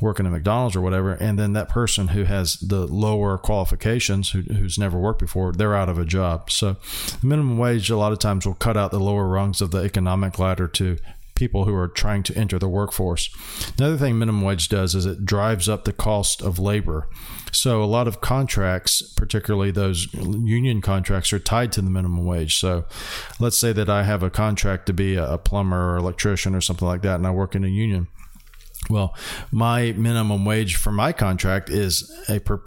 working 0.00 0.26
at 0.26 0.32
McDonald's 0.32 0.76
or 0.76 0.80
whatever. 0.80 1.12
And 1.12 1.38
then 1.38 1.52
that 1.54 1.68
person 1.68 2.08
who 2.08 2.24
has 2.24 2.58
the 2.58 2.86
lower 2.86 3.38
qualifications, 3.38 4.30
who, 4.30 4.42
who's 4.42 4.78
never 4.78 4.98
worked 4.98 5.20
before, 5.20 5.52
they're 5.52 5.74
out 5.74 5.88
of 5.88 5.98
a 5.98 6.04
job. 6.04 6.50
So 6.50 6.76
the 7.20 7.26
minimum 7.26 7.58
wage 7.58 7.90
a 7.90 7.96
lot 7.96 8.12
of 8.12 8.18
times 8.18 8.46
will 8.46 8.54
cut 8.54 8.76
out 8.76 8.90
the 8.90 9.00
lower 9.00 9.26
rungs 9.28 9.60
of 9.60 9.70
the 9.70 9.82
economic 9.82 10.38
ladder 10.38 10.68
to 10.68 10.98
people 11.34 11.64
who 11.64 11.74
are 11.74 11.88
trying 11.88 12.22
to 12.22 12.36
enter 12.36 12.58
the 12.58 12.68
workforce. 12.68 13.28
Another 13.76 13.96
thing 13.96 14.18
minimum 14.18 14.42
wage 14.42 14.68
does 14.68 14.94
is 14.94 15.06
it 15.06 15.24
drives 15.24 15.68
up 15.68 15.84
the 15.84 15.92
cost 15.92 16.40
of 16.42 16.58
labor. 16.58 17.08
So 17.52 17.82
a 17.82 17.86
lot 17.86 18.08
of 18.08 18.20
contracts, 18.20 19.02
particularly 19.02 19.70
those 19.70 20.12
union 20.14 20.80
contracts, 20.80 21.32
are 21.32 21.38
tied 21.38 21.72
to 21.72 21.82
the 21.82 21.90
minimum 21.90 22.24
wage. 22.24 22.56
So 22.56 22.84
let's 23.38 23.58
say 23.58 23.72
that 23.72 23.88
I 23.88 24.04
have 24.04 24.22
a 24.22 24.30
contract 24.30 24.86
to 24.86 24.92
be 24.92 25.16
a 25.16 25.38
plumber 25.38 25.92
or 25.92 25.96
electrician 25.96 26.54
or 26.54 26.60
something 26.60 26.86
like 26.86 27.02
that, 27.02 27.16
and 27.16 27.26
I 27.26 27.30
work 27.30 27.54
in 27.54 27.64
a 27.64 27.68
union. 27.68 28.08
Well, 28.90 29.16
my 29.50 29.92
minimum 29.92 30.44
wage 30.44 30.76
for 30.76 30.92
my 30.92 31.12
contract 31.12 31.70
is 31.70 32.10
a, 32.28 32.38
per, 32.38 32.60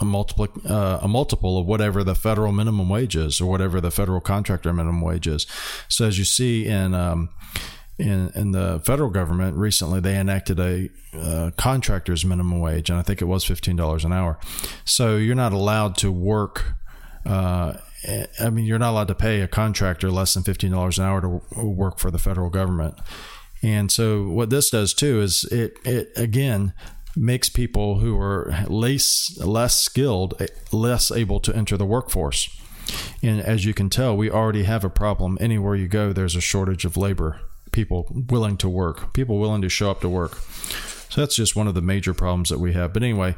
a 0.00 0.04
multiple 0.04 0.48
uh, 0.68 0.98
a 1.00 1.08
multiple 1.08 1.58
of 1.58 1.66
whatever 1.66 2.04
the 2.04 2.14
federal 2.14 2.52
minimum 2.52 2.88
wage 2.88 3.16
is, 3.16 3.40
or 3.40 3.48
whatever 3.48 3.80
the 3.80 3.90
federal 3.90 4.20
contractor 4.20 4.72
minimum 4.72 5.00
wage 5.00 5.26
is. 5.26 5.46
So 5.88 6.06
as 6.06 6.18
you 6.18 6.24
see 6.24 6.66
in 6.66 6.94
um, 6.94 7.30
in, 7.98 8.30
in 8.34 8.52
the 8.52 8.80
federal 8.84 9.10
government 9.10 9.56
recently 9.56 10.00
they 10.00 10.18
enacted 10.18 10.58
a 10.58 10.88
uh, 11.14 11.50
contractor's 11.56 12.24
minimum 12.24 12.60
wage 12.60 12.88
and 12.90 12.98
i 12.98 13.02
think 13.02 13.20
it 13.20 13.26
was 13.26 13.44
$15 13.44 14.04
an 14.04 14.12
hour. 14.12 14.38
So 14.84 15.16
you're 15.16 15.34
not 15.34 15.52
allowed 15.52 15.96
to 15.98 16.10
work 16.10 16.74
uh, 17.26 17.74
i 18.40 18.50
mean 18.50 18.64
you're 18.64 18.78
not 18.78 18.90
allowed 18.90 19.08
to 19.08 19.14
pay 19.14 19.40
a 19.40 19.48
contractor 19.48 20.10
less 20.10 20.34
than 20.34 20.42
$15 20.42 20.98
an 20.98 21.04
hour 21.04 21.20
to 21.20 21.64
work 21.64 21.98
for 21.98 22.10
the 22.10 22.18
federal 22.18 22.50
government. 22.50 22.98
And 23.62 23.92
so 23.92 24.28
what 24.28 24.50
this 24.50 24.70
does 24.70 24.92
too 24.92 25.20
is 25.20 25.44
it 25.44 25.78
it 25.84 26.12
again 26.16 26.72
makes 27.14 27.48
people 27.48 27.98
who 27.98 28.18
are 28.18 28.52
less 28.66 29.38
less 29.38 29.80
skilled 29.80 30.34
less 30.72 31.12
able 31.12 31.38
to 31.40 31.54
enter 31.54 31.76
the 31.76 31.86
workforce. 31.86 32.48
And 33.22 33.40
as 33.40 33.64
you 33.64 33.74
can 33.74 33.88
tell 33.88 34.16
we 34.16 34.30
already 34.30 34.64
have 34.64 34.82
a 34.82 34.90
problem. 34.90 35.38
Anywhere 35.40 35.76
you 35.76 35.86
go 35.86 36.12
there's 36.12 36.34
a 36.34 36.40
shortage 36.40 36.84
of 36.84 36.96
labor 36.96 37.40
people 37.72 38.06
willing 38.28 38.56
to 38.58 38.68
work, 38.68 39.12
people 39.12 39.38
willing 39.38 39.62
to 39.62 39.68
show 39.68 39.90
up 39.90 40.00
to 40.02 40.08
work. 40.08 40.36
So 41.08 41.20
that's 41.20 41.34
just 41.34 41.54
one 41.54 41.68
of 41.68 41.74
the 41.74 41.82
major 41.82 42.14
problems 42.14 42.48
that 42.48 42.58
we 42.58 42.72
have. 42.72 42.94
But 42.94 43.02
anyway, 43.02 43.36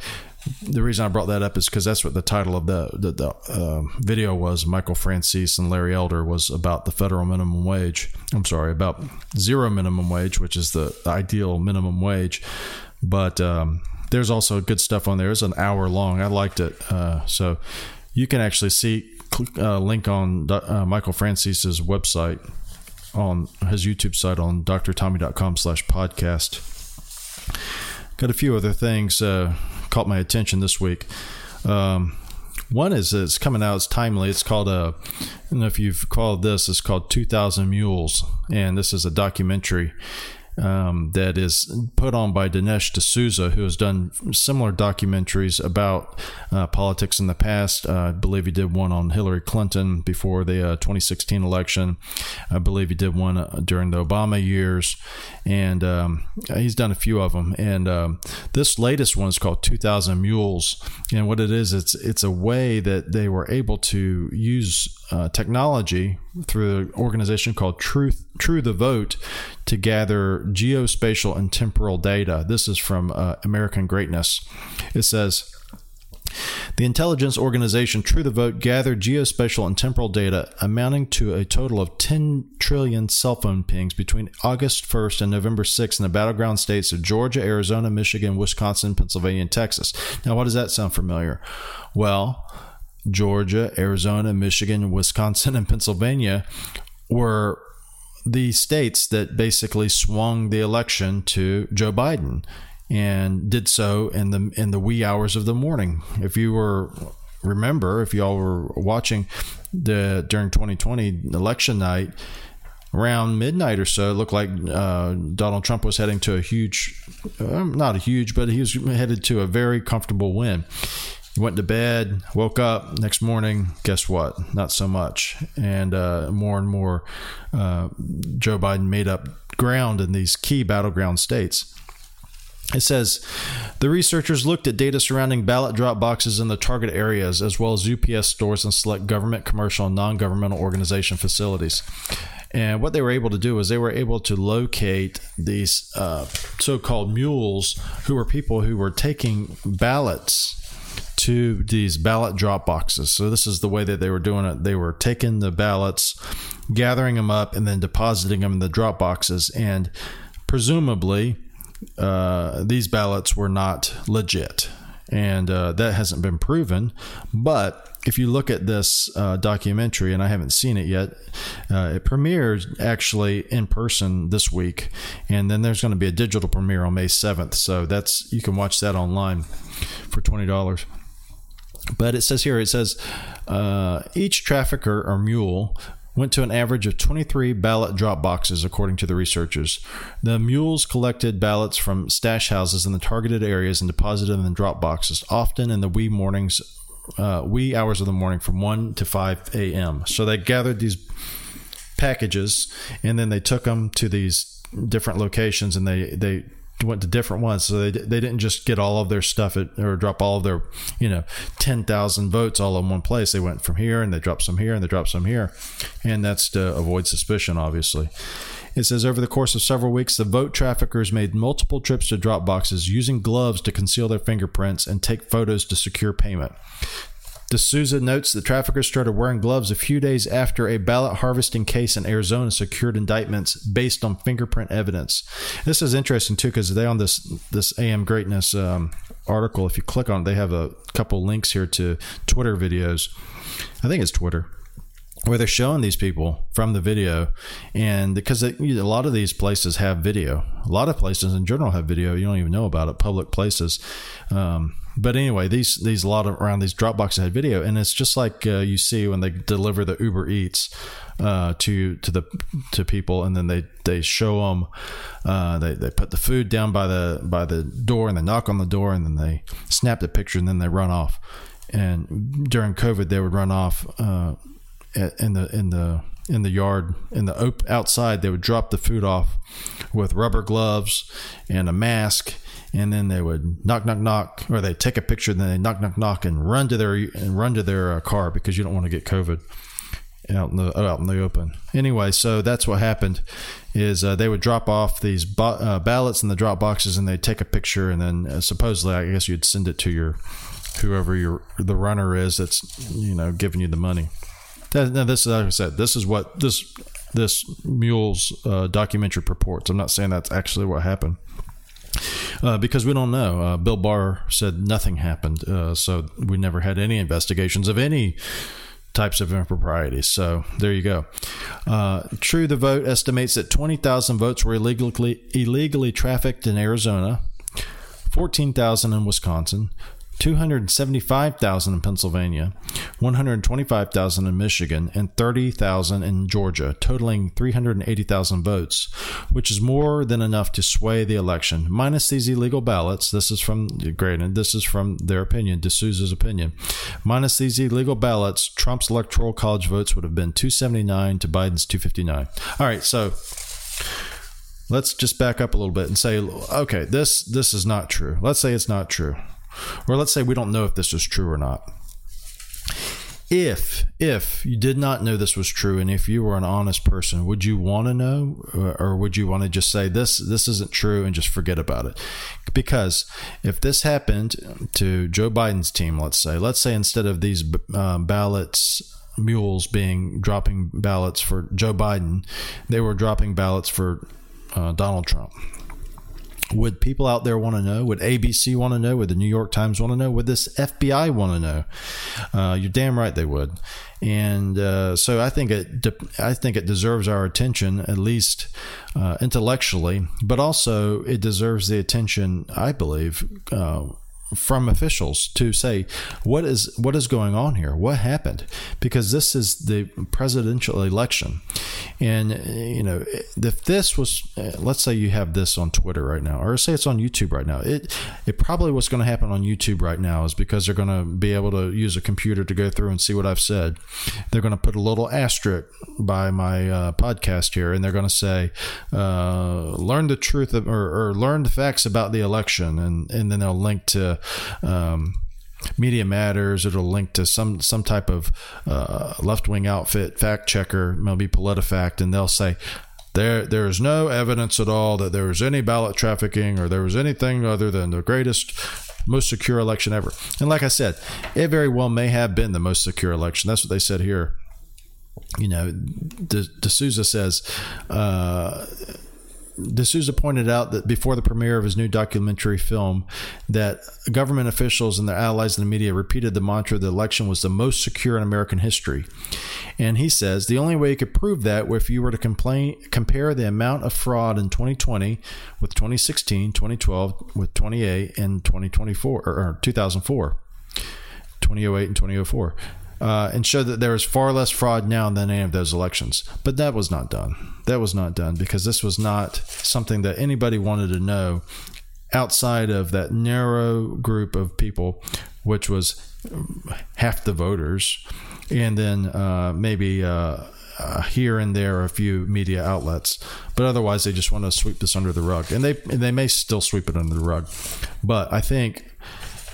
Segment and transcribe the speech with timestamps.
[0.63, 3.11] the reason I brought that up is because that's what the title of the the,
[3.11, 4.65] the uh, video was.
[4.65, 8.13] Michael Franzese and Larry Elder was about the federal minimum wage.
[8.33, 9.03] I'm sorry, about
[9.37, 12.43] zero minimum wage, which is the ideal minimum wage.
[13.03, 15.33] But um, there's also good stuff on there.
[15.33, 16.21] It's an hour long.
[16.21, 16.81] I liked it.
[16.93, 17.57] Uh, so
[18.13, 19.11] you can actually see
[19.59, 22.39] uh, link on uh, Michael Franzese's website
[23.15, 26.61] on his YouTube site on drtommy.com slash podcast.
[28.17, 29.55] Got a few other things uh,
[29.91, 31.07] caught my attention this week.
[31.65, 32.17] Um,
[32.71, 33.77] one is it's coming out.
[33.77, 34.31] It's timely.
[34.31, 34.71] It's called a.
[34.71, 34.93] Uh,
[35.51, 36.69] don't know if you've called this.
[36.69, 39.93] It's called Two Thousand Mules, and this is a documentary
[40.57, 46.21] um, that is put on by Dinesh D'Souza, who has done similar documentaries about
[46.53, 47.87] uh, politics in the past.
[47.87, 51.97] Uh, I believe he did one on Hillary Clinton before the uh, 2016 election.
[52.51, 54.97] I believe he did one uh, during the Obama years,
[55.45, 57.55] and um, he's done a few of them.
[57.59, 58.21] And um,
[58.53, 60.83] this latest one is called 2000 Mules,
[61.13, 65.29] and what it is, it's it's a way that they were able to use uh,
[65.31, 69.17] technology through an organization called Truth True the Vote
[69.67, 72.45] to gather geospatial and temporal data.
[72.47, 74.47] This is from uh, American Greatness.
[74.95, 75.51] It says.
[76.77, 81.81] The intelligence organization True the Vote gathered geospatial and temporal data amounting to a total
[81.81, 86.59] of 10 trillion cell phone pings between August 1st and November 6th in the battleground
[86.59, 89.93] states of Georgia, Arizona, Michigan, Wisconsin, Pennsylvania, and Texas.
[90.25, 91.41] Now, what does that sound familiar?
[91.95, 92.45] Well,
[93.11, 96.45] Georgia, Arizona, Michigan, Wisconsin, and Pennsylvania
[97.09, 97.61] were
[98.27, 102.45] the states that basically swung the election to Joe Biden
[102.91, 106.03] and did so in the in the wee hours of the morning.
[106.21, 106.91] If you were
[107.43, 109.27] remember, if y'all were watching
[109.73, 112.13] the during 2020 election night,
[112.95, 117.03] around midnight or so, it looked like uh, Donald Trump was heading to a huge,
[117.41, 120.65] uh, not a huge, but he was headed to a very comfortable win
[121.37, 123.69] went to bed, woke up next morning.
[123.83, 124.55] Guess what?
[124.55, 125.37] Not so much.
[125.57, 127.05] And uh, more and more,
[127.53, 127.89] uh,
[128.39, 131.75] Joe Biden made up ground in these key battleground states.
[132.73, 133.25] It says
[133.81, 137.73] the researchers looked at data surrounding ballot drop boxes in the target areas, as well
[137.73, 141.83] as UPS stores and select government, commercial, and non governmental organization facilities.
[142.53, 146.25] And what they were able to do is they were able to locate these uh,
[146.61, 150.64] so called mules, who were people who were taking ballots
[151.25, 153.11] to these ballot drop boxes.
[153.11, 154.63] So this is the way that they were doing it.
[154.63, 156.21] They were taking the ballots,
[156.73, 159.49] gathering them up, and then depositing them in the drop boxes.
[159.51, 159.91] And
[160.47, 161.37] presumably,
[161.97, 164.69] uh, these ballots were not legit,
[165.11, 166.93] and uh, that hasn't been proven.
[167.33, 171.15] But if you look at this uh, documentary, and I haven't seen it yet,
[171.71, 174.91] uh, it premieres actually in person this week,
[175.31, 177.55] and then there's going to be a digital premiere on May 7th.
[177.55, 179.45] So that's you can watch that online
[180.11, 180.85] for twenty dollars.
[181.97, 182.97] But it says here, it says
[183.47, 185.77] uh, each trafficker or mule
[186.17, 189.85] went to an average of 23 ballot drop boxes, according to the researchers.
[190.23, 194.55] The mules collected ballots from stash houses in the targeted areas and deposited them in
[194.55, 196.61] drop boxes, often in the wee mornings,
[197.19, 200.05] uh, wee hours of the morning from 1 to 5 a.m.
[200.07, 200.97] So they gathered these
[201.97, 202.73] packages
[203.03, 206.45] and then they took them to these different locations and they, they
[206.83, 207.65] went to different ones.
[207.65, 210.43] So they, they didn't just get all of their stuff at, or drop all of
[210.43, 210.63] their,
[210.99, 211.25] you know,
[211.59, 213.33] 10,000 votes all in one place.
[213.33, 215.53] They went from here and they dropped some here and they dropped some here.
[216.03, 218.09] And that's to avoid suspicion, obviously.
[218.77, 222.17] It says over the course of several weeks, the vote traffickers made multiple trips to
[222.17, 226.53] drop boxes using gloves to conceal their fingerprints and take photos to secure payment.
[227.55, 231.97] D'Souza notes the traffickers started wearing gloves a few days after a ballot harvesting case
[231.97, 235.23] in Arizona secured indictments based on fingerprint evidence.
[235.65, 237.19] This is interesting too because they on this
[237.53, 238.91] this AM Greatness um,
[239.29, 241.97] article, if you click on it, they have a couple links here to
[242.27, 243.09] Twitter videos.
[243.85, 244.47] I think it's Twitter
[245.27, 247.33] where they're showing these people from the video.
[247.75, 250.45] And because a lot of these places have video.
[250.65, 252.15] A lot of places in general have video.
[252.15, 253.79] You don't even know about it public places.
[254.31, 257.77] Um, but anyway, these these a lot of around these drop boxes had video, and
[257.77, 260.73] it's just like uh, you see when they deliver the Uber Eats
[261.19, 262.23] uh, to to the
[262.73, 264.67] to people, and then they they show them
[265.25, 268.49] uh, they they put the food down by the by the door, and they knock
[268.49, 271.19] on the door, and then they snap the picture, and then they run off.
[271.71, 274.35] And during COVID, they would run off uh,
[274.95, 278.23] in the in the in the yard in the op- outside.
[278.23, 279.37] They would drop the food off
[279.93, 281.11] with rubber gloves
[281.49, 282.35] and a mask
[282.75, 285.59] and then they would knock, knock, knock, or they take a picture, and then they
[285.59, 288.65] knock, knock, knock, and run to their and run to their uh, car because you
[288.65, 289.41] don't want to get COVID
[290.31, 291.55] out in the out in the open.
[291.73, 293.21] Anyway, so that's what happened.
[293.75, 297.07] Is uh, they would drop off these bo- uh, ballots in the drop boxes, and
[297.07, 300.17] they'd take a picture, and then uh, supposedly, I guess you'd send it to your
[300.81, 304.09] whoever your the runner is that's you know giving you the money.
[304.75, 306.75] That, now, this, like I said, this is what this
[307.15, 309.71] this mule's uh, documentary purports.
[309.71, 311.17] I'm not saying that's actually what happened
[312.43, 313.41] uh, because we don't know.
[313.41, 318.17] Uh, Bill Barr said nothing happened, uh, so we never had any investigations of any
[318.95, 320.09] types of improprieties.
[320.09, 321.07] So there you go.
[321.69, 327.21] Uh, True the Vote estimates that 20,000 votes were illegally illegally trafficked in Arizona,
[328.13, 329.71] 14,000 in Wisconsin,
[330.19, 332.53] 275,000 in Pennsylvania,
[333.01, 338.93] 125,000 in Michigan, and 30,000 in Georgia, totaling 380,000 votes,
[339.31, 341.67] which is more than enough to sway the election.
[341.69, 346.53] Minus these illegal ballots, this is from granted, this is from their opinion, D'Souza's opinion.
[347.05, 352.29] Minus these illegal ballots, Trump's electoral college votes would have been 279 to Biden's 259.
[352.59, 353.13] All right, so
[354.71, 358.19] let's just back up a little bit and say, okay, this this is not true.
[358.21, 359.17] Let's say it's not true
[359.89, 361.71] or let's say we don't know if this is true or not.
[363.31, 366.85] If if you did not know this was true, and if you were an honest
[366.85, 368.45] person, would you want to know,
[368.79, 371.87] or would you want to just say this this isn't true and just forget about
[371.87, 371.99] it?
[372.53, 373.11] Because
[373.43, 377.43] if this happened to Joe Biden's team, let's say, let's say instead of these
[377.75, 378.83] uh, ballots
[379.17, 382.27] mules being dropping ballots for Joe Biden,
[382.69, 384.07] they were dropping ballots for
[384.55, 385.33] uh, Donald Trump
[386.55, 387.85] would people out there want to know?
[387.85, 388.97] Would ABC want to know?
[388.97, 390.11] Would the New York Times want to know?
[390.11, 391.65] Would this FBI want to know?
[392.33, 393.53] Uh, you're damn right they would.
[394.01, 398.49] And uh, so I think it de- I think it deserves our attention at least
[398.95, 403.87] uh, intellectually, but also it deserves the attention I believe uh,
[404.35, 405.87] from officials to say
[406.25, 407.75] what is what is going on here?
[407.75, 408.45] What happened?
[408.81, 411.41] Because this is the presidential election.
[412.01, 413.05] And you know
[413.37, 414.23] if this was
[414.59, 417.47] let's say you have this on twitter right now or say it's on youtube right
[417.47, 420.75] now it it probably what's going to happen on youtube right now is because they're
[420.75, 423.41] going to be able to use a computer to go through and see what i've
[423.41, 423.77] said.
[424.31, 428.09] They're going to put a little asterisk by my uh, podcast here and they're going
[428.09, 428.51] to say
[428.93, 433.31] uh, learn the truth of, or, or learn the facts about the election and and
[433.31, 434.19] then they'll link to
[434.63, 435.15] um,
[435.79, 436.67] Media Matters.
[436.67, 438.31] It'll link to some some type of
[438.67, 442.57] uh, left wing outfit fact checker, maybe PolitiFact, and they'll say
[443.15, 446.83] there there is no evidence at all that there was any ballot trafficking or there
[446.83, 448.53] was anything other than the greatest
[449.07, 450.13] most secure election ever.
[450.41, 450.97] And like I said,
[451.35, 453.49] it very well may have been the most secure election.
[453.49, 454.35] That's what they said here.
[455.39, 457.49] You know, De, D'Souza says.
[457.91, 458.67] Uh,
[459.57, 463.07] D'Souza pointed out that before the premiere of his new documentary film,
[463.49, 467.43] that government officials and their allies in the media repeated the mantra the election was
[467.43, 469.05] the most secure in American history.
[469.79, 472.19] And he says the only way you could prove that were if you were to
[472.19, 475.21] complain, compare the amount of fraud in 2020
[475.61, 480.37] with 2016, 2012 with 28, and 2024 or, or 2004.
[481.41, 482.57] 2008 and 2004
[483.01, 486.25] uh, and show that there is far less fraud now than any of those elections.
[486.43, 487.55] But that was not done.
[487.67, 491.43] That was not done because this was not something that anybody wanted to know
[492.13, 495.03] outside of that narrow group of people,
[495.43, 496.15] which was
[496.97, 498.07] half the voters,
[498.51, 500.05] and then uh, maybe.
[500.05, 500.45] Uh,
[500.77, 503.21] uh, here and there a few media outlets,
[503.55, 506.11] but otherwise they just want to sweep this under the rug, and they and they
[506.11, 507.49] may still sweep it under the rug.
[508.03, 508.85] But I think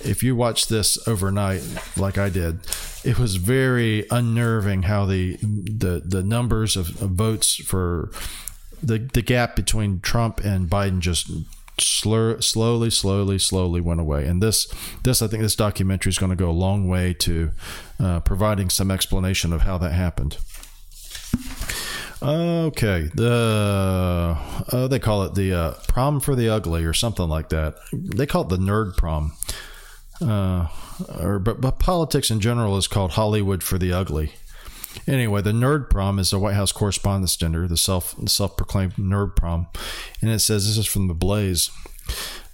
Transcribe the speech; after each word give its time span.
if 0.03 0.23
you 0.23 0.35
watch 0.35 0.69
this 0.69 0.97
overnight, 1.07 1.63
like 1.97 2.19
I 2.19 2.31
did, 2.31 2.61
it 3.05 3.19
was 3.19 3.37
very 3.37 4.07
unnerving 4.11 4.83
how 4.83 5.07
the 5.07 5.37
the 5.37 6.03
the 6.05 6.23
numbers 6.23 6.77
of, 6.77 7.01
of 7.03 7.11
votes 7.11 7.57
for 7.57 8.11
the 8.83 8.99
the 8.99 9.23
gap 9.23 9.57
between 9.57 10.01
Trump 10.01 10.41
and 10.45 10.69
Biden 10.69 11.01
just 11.01 11.31
slur, 11.79 12.41
slowly, 12.41 12.91
slowly, 12.91 13.39
slowly 13.39 13.81
went 13.81 14.01
away. 14.01 14.27
And 14.27 14.43
this, 14.43 14.73
this 15.03 15.23
I 15.23 15.27
think 15.27 15.43
this 15.43 15.57
documentary 15.57 16.11
is 16.11 16.19
going 16.19 16.31
to 16.31 16.37
go 16.37 16.51
a 16.51 16.53
long 16.53 16.89
way 16.89 17.15
to 17.15 17.51
uh, 17.99 18.21
providing 18.21 18.71
some 18.71 18.91
explanation 18.91 19.53
of 19.53 19.63
how 19.63 19.79
that 19.79 19.93
happened. 19.93 20.37
Okay, 22.23 23.09
the 23.15 24.37
uh, 24.71 24.89
they 24.89 24.99
call 24.99 25.23
it 25.23 25.35
the 25.35 25.55
uh, 25.55 25.75
prom 25.89 26.21
for 26.21 26.37
the 26.37 26.51
ugly 26.51 26.85
or 26.85 26.93
something 26.93 27.29
like 27.29 27.49
that. 27.49 27.77
They 27.93 28.27
call 28.27 28.43
it 28.43 28.51
the 28.51 28.59
nerd 28.59 28.99
prom 28.99 29.33
uh, 30.21 30.69
or 31.19 31.39
but, 31.39 31.61
but 31.61 31.79
politics 31.79 32.31
in 32.31 32.41
general 32.41 32.77
is 32.77 32.87
called 32.87 33.13
Hollywood 33.13 33.63
for 33.63 33.79
the 33.79 33.93
ugly. 33.93 34.33
Anyway, 35.07 35.41
the 35.41 35.53
nerd 35.53 35.89
prom 35.89 36.19
is 36.19 36.31
the 36.31 36.39
White 36.39 36.55
House 36.55 36.73
Correspondents' 36.73 37.37
Dinner, 37.37 37.69
the 37.69 37.77
self 37.77 38.15
self 38.29 38.57
proclaimed 38.57 38.95
nerd 38.95 39.37
prom, 39.37 39.67
and 40.21 40.31
it 40.31 40.41
says 40.41 40.67
this 40.67 40.79
is 40.79 40.87
from 40.87 41.09
the 41.09 41.15
Blaze. 41.15 41.71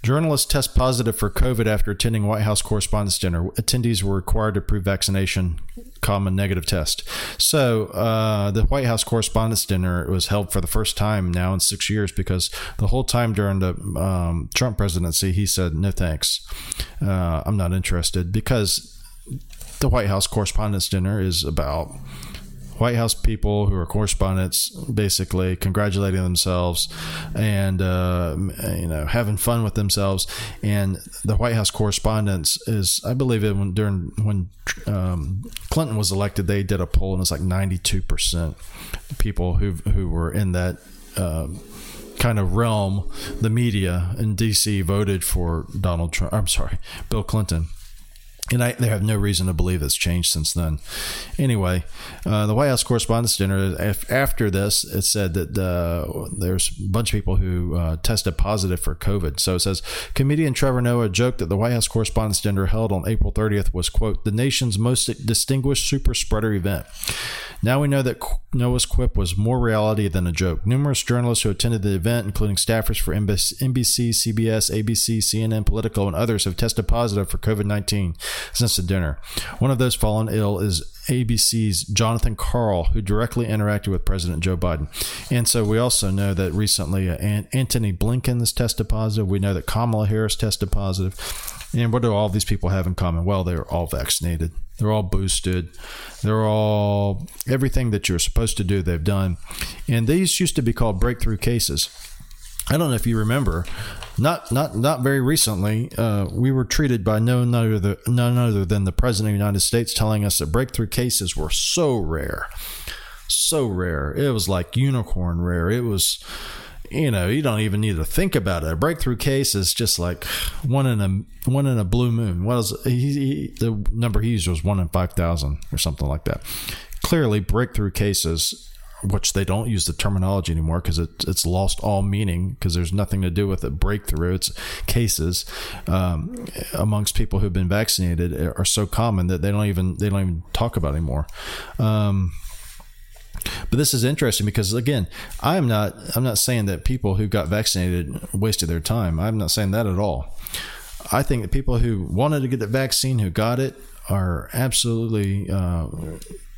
Journalists 0.06 0.46
test 0.46 0.76
positive 0.76 1.18
for 1.18 1.28
COVID 1.28 1.66
after 1.66 1.90
attending 1.90 2.28
White 2.28 2.42
House 2.42 2.62
Correspondents' 2.62 3.18
Dinner. 3.18 3.50
Attendees 3.56 4.04
were 4.04 4.14
required 4.14 4.54
to 4.54 4.60
prove 4.60 4.84
vaccination, 4.84 5.58
common 6.00 6.36
negative 6.36 6.64
test. 6.64 7.02
So 7.42 7.86
uh, 7.86 8.52
the 8.52 8.62
White 8.62 8.84
House 8.84 9.02
Correspondents' 9.02 9.66
Dinner 9.66 10.08
was 10.08 10.28
held 10.28 10.52
for 10.52 10.60
the 10.60 10.68
first 10.68 10.96
time 10.96 11.32
now 11.32 11.52
in 11.54 11.58
six 11.58 11.90
years 11.90 12.12
because 12.12 12.52
the 12.78 12.86
whole 12.86 13.02
time 13.02 13.32
during 13.32 13.58
the 13.58 13.74
um, 14.00 14.48
Trump 14.54 14.78
presidency, 14.78 15.32
he 15.32 15.44
said, 15.44 15.74
"No 15.74 15.90
thanks, 15.90 16.46
uh, 17.02 17.42
I'm 17.44 17.56
not 17.56 17.72
interested," 17.72 18.30
because 18.30 19.02
the 19.80 19.88
White 19.88 20.06
House 20.06 20.28
Correspondents' 20.28 20.88
Dinner 20.88 21.20
is 21.20 21.42
about 21.42 21.92
White 22.78 22.96
House 22.96 23.14
people 23.14 23.66
who 23.66 23.76
are 23.76 23.86
correspondents, 23.86 24.70
basically 24.70 25.56
congratulating 25.56 26.22
themselves 26.22 26.88
and 27.34 27.80
uh, 27.80 28.36
you 28.76 28.86
know 28.86 29.06
having 29.06 29.36
fun 29.36 29.64
with 29.64 29.74
themselves. 29.74 30.26
And 30.62 30.98
the 31.24 31.36
White 31.36 31.54
House 31.54 31.70
correspondents 31.70 32.56
is, 32.68 33.00
I 33.04 33.14
believe, 33.14 33.44
it 33.44 33.56
when 33.56 33.72
during 33.72 34.12
when 34.22 34.50
um, 34.86 35.44
Clinton 35.70 35.96
was 35.96 36.12
elected, 36.12 36.46
they 36.46 36.62
did 36.62 36.80
a 36.80 36.86
poll 36.86 37.14
and 37.14 37.20
it's 37.20 37.30
like 37.30 37.40
ninety 37.40 37.78
two 37.78 38.02
percent 38.02 38.56
people 39.18 39.56
who 39.56 39.72
who 39.72 40.08
were 40.08 40.32
in 40.32 40.52
that. 40.52 40.78
Uh, 41.16 41.48
kind 42.18 42.38
of 42.38 42.56
realm, 42.56 43.10
the 43.42 43.50
media 43.50 44.14
in 44.18 44.34
DC 44.34 44.82
voted 44.82 45.22
for 45.22 45.66
Donald 45.78 46.14
Trump. 46.14 46.32
I'm 46.32 46.48
sorry, 46.48 46.78
Bill 47.10 47.22
Clinton 47.22 47.66
and 48.52 48.62
I, 48.62 48.72
they 48.72 48.86
have 48.86 49.02
no 49.02 49.16
reason 49.16 49.48
to 49.48 49.52
believe 49.52 49.82
it's 49.82 49.96
changed 49.96 50.30
since 50.30 50.52
then. 50.52 50.78
Anyway, 51.36 51.84
uh, 52.24 52.46
the 52.46 52.54
White 52.54 52.68
House 52.68 52.84
Correspondents' 52.84 53.36
Dinner, 53.36 53.76
after 54.08 54.50
this, 54.50 54.84
it 54.84 55.02
said 55.02 55.34
that 55.34 55.58
uh, 55.58 56.28
there's 56.36 56.70
a 56.78 56.88
bunch 56.88 57.12
of 57.12 57.16
people 57.16 57.36
who 57.36 57.74
uh, 57.74 57.96
tested 57.96 58.38
positive 58.38 58.78
for 58.78 58.94
COVID. 58.94 59.40
So 59.40 59.56
it 59.56 59.60
says 59.60 59.82
comedian 60.14 60.54
Trevor 60.54 60.80
Noah 60.80 61.08
joked 61.08 61.38
that 61.38 61.48
the 61.48 61.56
White 61.56 61.72
House 61.72 61.88
Correspondents' 61.88 62.40
Dinner 62.40 62.66
held 62.66 62.92
on 62.92 63.08
April 63.08 63.32
30th 63.32 63.74
was, 63.74 63.88
quote, 63.88 64.24
the 64.24 64.30
nation's 64.30 64.78
most 64.78 65.26
distinguished 65.26 65.88
super 65.88 66.14
spreader 66.14 66.52
event. 66.52 66.86
Now 67.62 67.80
we 67.80 67.88
know 67.88 68.02
that 68.02 68.22
Noah's 68.52 68.86
quip 68.86 69.16
was 69.16 69.36
more 69.36 69.58
reality 69.58 70.08
than 70.08 70.26
a 70.26 70.32
joke. 70.32 70.66
Numerous 70.66 71.02
journalists 71.02 71.42
who 71.42 71.50
attended 71.50 71.82
the 71.82 71.94
event, 71.94 72.26
including 72.26 72.56
staffers 72.56 73.00
for 73.00 73.14
NBC, 73.14 74.10
CBS, 74.10 74.70
ABC, 74.70 75.18
CNN, 75.18 75.64
Politico, 75.66 76.06
and 76.06 76.14
others, 76.14 76.44
have 76.44 76.56
tested 76.56 76.86
positive 76.86 77.28
for 77.28 77.38
COVID 77.38 77.64
19 77.64 78.14
since 78.52 78.76
the 78.76 78.82
dinner. 78.82 79.18
One 79.58 79.70
of 79.70 79.78
those 79.78 79.94
fallen 79.94 80.28
ill 80.30 80.58
is 80.58 80.92
ABC's 81.08 81.84
Jonathan 81.84 82.36
Karl, 82.36 82.84
who 82.84 83.00
directly 83.00 83.46
interacted 83.46 83.88
with 83.88 84.04
President 84.04 84.42
Joe 84.42 84.56
Biden. 84.56 84.88
And 85.30 85.46
so 85.46 85.64
we 85.64 85.78
also 85.78 86.10
know 86.10 86.34
that 86.34 86.52
recently 86.52 87.08
uh, 87.08 87.16
Antony 87.52 87.92
Blinken 87.92 88.40
has 88.40 88.52
tested 88.52 88.88
positive. 88.88 89.28
We 89.28 89.38
know 89.38 89.54
that 89.54 89.66
Kamala 89.66 90.06
Harris 90.06 90.36
tested 90.36 90.72
positive. 90.72 91.14
And 91.74 91.92
what 91.92 92.02
do 92.02 92.12
all 92.12 92.28
these 92.28 92.44
people 92.44 92.70
have 92.70 92.86
in 92.86 92.94
common? 92.94 93.24
Well, 93.24 93.44
they're 93.44 93.68
all 93.70 93.86
vaccinated. 93.86 94.52
They're 94.78 94.92
all 94.92 95.02
boosted. 95.02 95.70
They're 96.22 96.44
all 96.44 97.28
everything 97.48 97.90
that 97.90 98.08
you're 98.08 98.18
supposed 98.18 98.56
to 98.58 98.64
do, 98.64 98.82
they've 98.82 99.02
done. 99.02 99.36
And 99.88 100.06
these 100.06 100.38
used 100.40 100.56
to 100.56 100.62
be 100.62 100.72
called 100.72 101.00
breakthrough 101.00 101.38
cases. 101.38 101.88
I 102.68 102.76
don't 102.76 102.90
know 102.90 102.96
if 102.96 103.06
you 103.06 103.16
remember, 103.18 103.64
not 104.18 104.50
not 104.50 104.76
not 104.76 105.02
very 105.02 105.20
recently, 105.20 105.90
uh, 105.96 106.26
we 106.32 106.50
were 106.50 106.64
treated 106.64 107.04
by 107.04 107.20
no 107.20 107.44
none 107.44 107.74
other, 107.74 107.96
none 108.08 108.36
other 108.36 108.64
than 108.64 108.84
the 108.84 108.92
President 108.92 109.30
of 109.30 109.38
the 109.38 109.44
United 109.44 109.60
States 109.60 109.94
telling 109.94 110.24
us 110.24 110.38
that 110.38 110.46
breakthrough 110.46 110.88
cases 110.88 111.36
were 111.36 111.50
so 111.50 111.96
rare, 111.96 112.48
so 113.28 113.66
rare. 113.66 114.12
It 114.14 114.30
was 114.30 114.48
like 114.48 114.76
unicorn 114.76 115.42
rare. 115.42 115.70
It 115.70 115.82
was, 115.82 116.18
you 116.90 117.12
know, 117.12 117.28
you 117.28 117.40
don't 117.40 117.60
even 117.60 117.80
need 117.80 117.96
to 117.96 118.04
think 118.04 118.34
about 118.34 118.64
it. 118.64 118.72
A 118.72 118.76
breakthrough 118.76 119.16
case 119.16 119.54
is 119.54 119.72
just 119.72 120.00
like 120.00 120.24
one 120.64 120.86
in 120.86 121.00
a 121.00 121.48
one 121.48 121.66
in 121.66 121.78
a 121.78 121.84
blue 121.84 122.10
moon. 122.10 122.42
What 122.44 122.56
was 122.56 122.82
he, 122.82 123.12
he, 123.12 123.54
the 123.60 123.86
number 123.92 124.20
he 124.20 124.30
used 124.30 124.48
was 124.48 124.64
one 124.64 124.80
in 124.80 124.88
five 124.88 125.12
thousand 125.12 125.58
or 125.70 125.78
something 125.78 126.08
like 126.08 126.24
that. 126.24 126.40
Clearly, 127.04 127.38
breakthrough 127.38 127.92
cases 127.92 128.72
which 129.10 129.32
they 129.32 129.44
don't 129.44 129.68
use 129.68 129.84
the 129.84 129.92
terminology 129.92 130.52
anymore 130.52 130.80
because 130.80 130.98
it, 130.98 131.24
it's 131.26 131.46
lost 131.46 131.80
all 131.80 132.02
meaning 132.02 132.50
because 132.50 132.74
there's 132.74 132.92
nothing 132.92 133.22
to 133.22 133.30
do 133.30 133.46
with 133.46 133.64
it. 133.64 133.78
Breakthrough, 133.78 134.34
it's 134.34 134.52
cases 134.86 135.44
um, 135.86 136.46
amongst 136.74 137.14
people 137.14 137.38
who've 137.38 137.52
been 137.52 137.68
vaccinated 137.68 138.34
are 138.56 138.64
so 138.64 138.86
common 138.86 139.26
that 139.28 139.42
they 139.42 139.50
don't 139.50 139.66
even 139.66 139.96
they 139.98 140.08
don't 140.08 140.20
even 140.20 140.42
talk 140.52 140.76
about 140.76 140.94
anymore. 140.94 141.26
Um, 141.78 142.32
but 143.70 143.78
this 143.78 143.94
is 143.94 144.04
interesting 144.04 144.46
because 144.46 144.72
again, 144.72 145.06
I 145.40 145.56
am 145.56 145.68
not 145.68 145.94
I'm 146.16 146.24
not 146.24 146.38
saying 146.38 146.66
that 146.66 146.84
people 146.84 147.16
who 147.16 147.26
got 147.26 147.48
vaccinated 147.48 148.18
wasted 148.32 148.68
their 148.68 148.80
time. 148.80 149.20
I'm 149.20 149.38
not 149.38 149.50
saying 149.50 149.70
that 149.72 149.86
at 149.86 149.98
all. 149.98 150.36
I 151.12 151.22
think 151.22 151.42
that 151.42 151.52
people 151.52 151.78
who 151.78 152.02
wanted 152.02 152.40
to 152.40 152.48
get 152.48 152.58
the 152.58 152.66
vaccine 152.66 153.20
who 153.20 153.30
got 153.30 153.60
it 153.60 153.76
are 154.08 154.48
absolutely 154.52 155.48
uh, 155.50 155.86